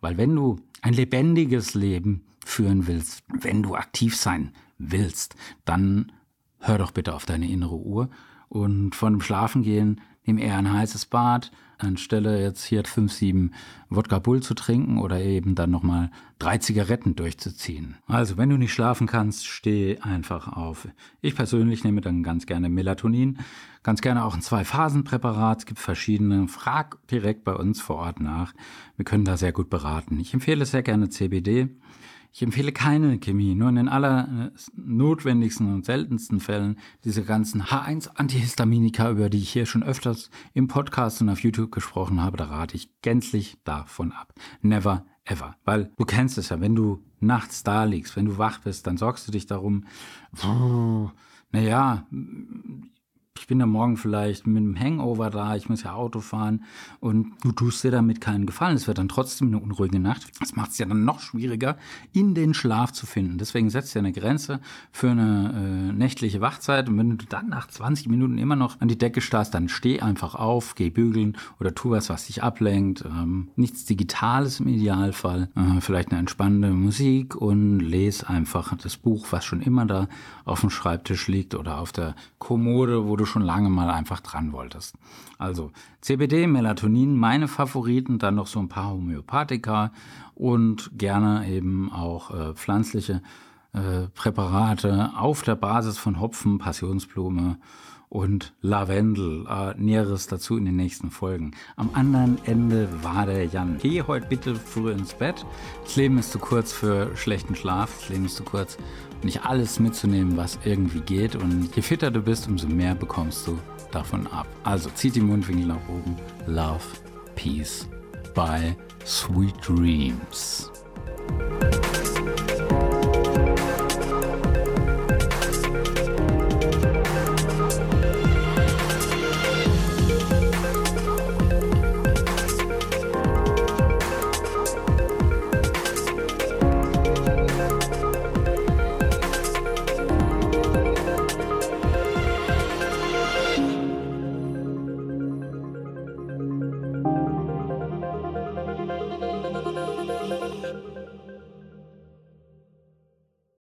Weil 0.00 0.16
wenn 0.16 0.34
du 0.34 0.56
ein 0.80 0.94
lebendiges 0.94 1.74
Leben 1.74 2.24
führen 2.44 2.86
willst, 2.86 3.22
wenn 3.28 3.62
du 3.62 3.74
aktiv 3.74 4.16
sein 4.16 4.52
willst, 4.78 5.36
dann 5.64 6.12
hör 6.60 6.78
doch 6.78 6.92
bitte 6.92 7.14
auf 7.14 7.26
deine 7.26 7.50
innere 7.50 7.76
Uhr 7.76 8.08
und 8.48 8.94
von 8.94 9.14
dem 9.14 9.20
Schlafengehen 9.20 10.00
nimm 10.24 10.38
eher 10.38 10.58
ein 10.58 10.72
heißes 10.72 11.06
Bad, 11.06 11.50
anstelle 11.78 12.40
jetzt 12.42 12.64
hier 12.64 12.84
5, 12.84 13.12
7 13.12 13.50
Wodka 13.90 14.18
Bull 14.18 14.42
zu 14.42 14.54
trinken 14.54 14.98
oder 14.98 15.20
eben 15.20 15.54
dann 15.54 15.70
nochmal 15.70 16.10
drei 16.38 16.58
Zigaretten 16.58 17.14
durchzuziehen. 17.14 17.96
Also, 18.06 18.36
wenn 18.36 18.50
du 18.50 18.56
nicht 18.56 18.72
schlafen 18.72 19.06
kannst, 19.06 19.46
steh 19.46 19.98
einfach 20.00 20.48
auf. 20.48 20.88
Ich 21.20 21.34
persönlich 21.34 21.84
nehme 21.84 22.00
dann 22.00 22.22
ganz 22.22 22.46
gerne 22.46 22.68
Melatonin, 22.68 23.38
ganz 23.82 24.00
gerne 24.00 24.24
auch 24.24 24.34
ein 24.34 24.42
Zwei-Phasen-Präparat. 24.42 25.60
Es 25.60 25.66
gibt 25.66 25.80
verschiedene. 25.80 26.48
Frag 26.48 26.98
direkt 27.08 27.44
bei 27.44 27.54
uns 27.54 27.80
vor 27.80 27.96
Ort 27.96 28.20
nach. 28.20 28.52
Wir 28.96 29.04
können 29.04 29.24
da 29.24 29.36
sehr 29.36 29.52
gut 29.52 29.70
beraten. 29.70 30.18
Ich 30.20 30.34
empfehle 30.34 30.66
sehr 30.66 30.82
gerne 30.82 31.08
CBD. 31.08 31.68
Ich 32.36 32.42
empfehle 32.42 32.72
keine 32.72 33.20
Chemie, 33.20 33.54
nur 33.54 33.68
in 33.68 33.76
den 33.76 33.88
aller 33.88 34.50
notwendigsten 34.74 35.72
und 35.72 35.84
seltensten 35.84 36.40
Fällen 36.40 36.80
diese 37.04 37.22
ganzen 37.22 37.62
H1-Antihistaminika, 37.62 39.08
über 39.08 39.30
die 39.30 39.38
ich 39.38 39.52
hier 39.52 39.66
schon 39.66 39.84
öfters 39.84 40.30
im 40.52 40.66
Podcast 40.66 41.22
und 41.22 41.28
auf 41.28 41.44
YouTube 41.44 41.70
gesprochen 41.70 42.20
habe, 42.20 42.36
da 42.36 42.46
rate 42.46 42.74
ich 42.74 42.90
gänzlich 43.02 43.58
davon 43.62 44.10
ab. 44.10 44.34
Never 44.62 45.06
ever. 45.24 45.54
Weil 45.64 45.92
du 45.96 46.04
kennst 46.04 46.36
es 46.36 46.48
ja, 46.48 46.60
wenn 46.60 46.74
du 46.74 47.04
nachts 47.20 47.62
da 47.62 47.84
liegst, 47.84 48.16
wenn 48.16 48.24
du 48.24 48.36
wach 48.36 48.58
bist, 48.58 48.88
dann 48.88 48.96
sorgst 48.96 49.28
du 49.28 49.32
dich 49.32 49.46
darum, 49.46 49.84
naja, 51.52 52.04
ich 53.44 53.48
bin 53.48 53.58
da 53.58 53.66
morgen 53.66 53.98
vielleicht 53.98 54.46
mit 54.46 54.56
einem 54.56 54.80
Hangover 54.80 55.28
da, 55.28 55.54
ich 55.54 55.68
muss 55.68 55.82
ja 55.82 55.92
Auto 55.92 56.20
fahren 56.20 56.64
und 56.98 57.34
du 57.42 57.52
tust 57.52 57.84
dir 57.84 57.90
damit 57.90 58.22
keinen 58.22 58.46
Gefallen. 58.46 58.74
Es 58.74 58.86
wird 58.86 58.96
dann 58.96 59.10
trotzdem 59.10 59.48
eine 59.48 59.58
unruhige 59.58 59.98
Nacht. 59.98 60.30
Das 60.40 60.56
macht 60.56 60.70
es 60.70 60.78
ja 60.78 60.86
dann 60.86 61.04
noch 61.04 61.20
schwieriger, 61.20 61.76
in 62.14 62.34
den 62.34 62.54
Schlaf 62.54 62.92
zu 62.92 63.04
finden. 63.04 63.36
Deswegen 63.36 63.68
setzt 63.68 63.94
dir 63.94 63.98
eine 63.98 64.12
Grenze 64.12 64.60
für 64.92 65.10
eine 65.10 65.90
äh, 65.90 65.92
nächtliche 65.92 66.40
Wachzeit 66.40 66.88
und 66.88 66.96
wenn 66.96 67.18
du 67.18 67.26
dann 67.26 67.50
nach 67.50 67.68
20 67.68 68.08
Minuten 68.08 68.38
immer 68.38 68.56
noch 68.56 68.80
an 68.80 68.88
die 68.88 68.96
Decke 68.96 69.20
starrst, 69.20 69.52
dann 69.52 69.68
steh 69.68 70.00
einfach 70.00 70.34
auf, 70.34 70.74
geh 70.74 70.88
bügeln 70.88 71.36
oder 71.60 71.74
tu 71.74 71.90
was, 71.90 72.08
was 72.08 72.28
dich 72.28 72.42
ablenkt. 72.42 73.04
Ähm, 73.04 73.50
nichts 73.56 73.84
Digitales 73.84 74.60
im 74.60 74.68
Idealfall. 74.68 75.50
Äh, 75.54 75.82
vielleicht 75.82 76.12
eine 76.12 76.20
entspannende 76.20 76.70
Musik 76.70 77.36
und 77.36 77.80
lese 77.80 78.26
einfach 78.26 78.74
das 78.78 78.96
Buch, 78.96 79.26
was 79.32 79.44
schon 79.44 79.60
immer 79.60 79.84
da 79.84 80.08
auf 80.46 80.62
dem 80.62 80.70
Schreibtisch 80.70 81.28
liegt 81.28 81.54
oder 81.54 81.78
auf 81.78 81.92
der 81.92 82.14
Kommode, 82.38 83.06
wo 83.06 83.16
du 83.16 83.26
schon 83.34 83.42
lange 83.42 83.68
mal 83.68 83.90
einfach 83.90 84.20
dran 84.20 84.52
wolltest. 84.52 84.94
Also 85.38 85.72
CBD, 86.00 86.46
Melatonin, 86.46 87.16
meine 87.16 87.48
Favoriten, 87.48 88.18
dann 88.18 88.36
noch 88.36 88.46
so 88.46 88.60
ein 88.60 88.68
paar 88.68 88.92
Homöopathika 88.92 89.90
und 90.36 90.92
gerne 90.96 91.48
eben 91.48 91.90
auch 91.92 92.30
äh, 92.30 92.54
pflanzliche 92.54 93.22
äh, 93.72 94.06
Präparate 94.14 95.10
auf 95.16 95.42
der 95.42 95.56
Basis 95.56 95.98
von 95.98 96.20
Hopfen, 96.20 96.58
Passionsblume 96.58 97.58
und 98.14 98.54
Lavendel. 98.62 99.44
Äh, 99.48 99.74
Näheres 99.76 100.28
dazu 100.28 100.56
in 100.56 100.64
den 100.64 100.76
nächsten 100.76 101.10
Folgen. 101.10 101.50
Am 101.74 101.90
anderen 101.94 102.38
Ende 102.46 102.88
war 103.02 103.26
der 103.26 103.44
Jan. 103.46 103.78
Geh 103.82 104.02
heute 104.02 104.28
bitte 104.28 104.54
früh 104.54 104.92
ins 104.92 105.12
Bett. 105.14 105.44
Das 105.82 105.96
Leben 105.96 106.16
ist 106.18 106.30
zu 106.30 106.38
kurz 106.38 106.72
für 106.72 107.14
schlechten 107.16 107.56
Schlaf. 107.56 107.98
Das 107.98 108.08
Leben 108.10 108.26
ist 108.26 108.36
zu 108.36 108.44
kurz, 108.44 108.78
nicht 109.24 109.44
alles 109.44 109.80
mitzunehmen, 109.80 110.36
was 110.36 110.60
irgendwie 110.64 111.00
geht. 111.00 111.34
Und 111.34 111.74
je 111.74 111.82
fitter 111.82 112.12
du 112.12 112.22
bist, 112.22 112.46
umso 112.46 112.68
mehr 112.68 112.94
bekommst 112.94 113.48
du 113.48 113.58
davon 113.90 114.28
ab. 114.28 114.46
Also 114.62 114.90
zieht 114.90 115.16
die 115.16 115.20
Mundwinkel 115.20 115.66
nach 115.66 115.88
oben. 115.88 116.16
Love, 116.46 116.84
Peace, 117.34 117.88
bye, 118.32 118.76
sweet 119.04 119.54
dreams. 119.66 120.70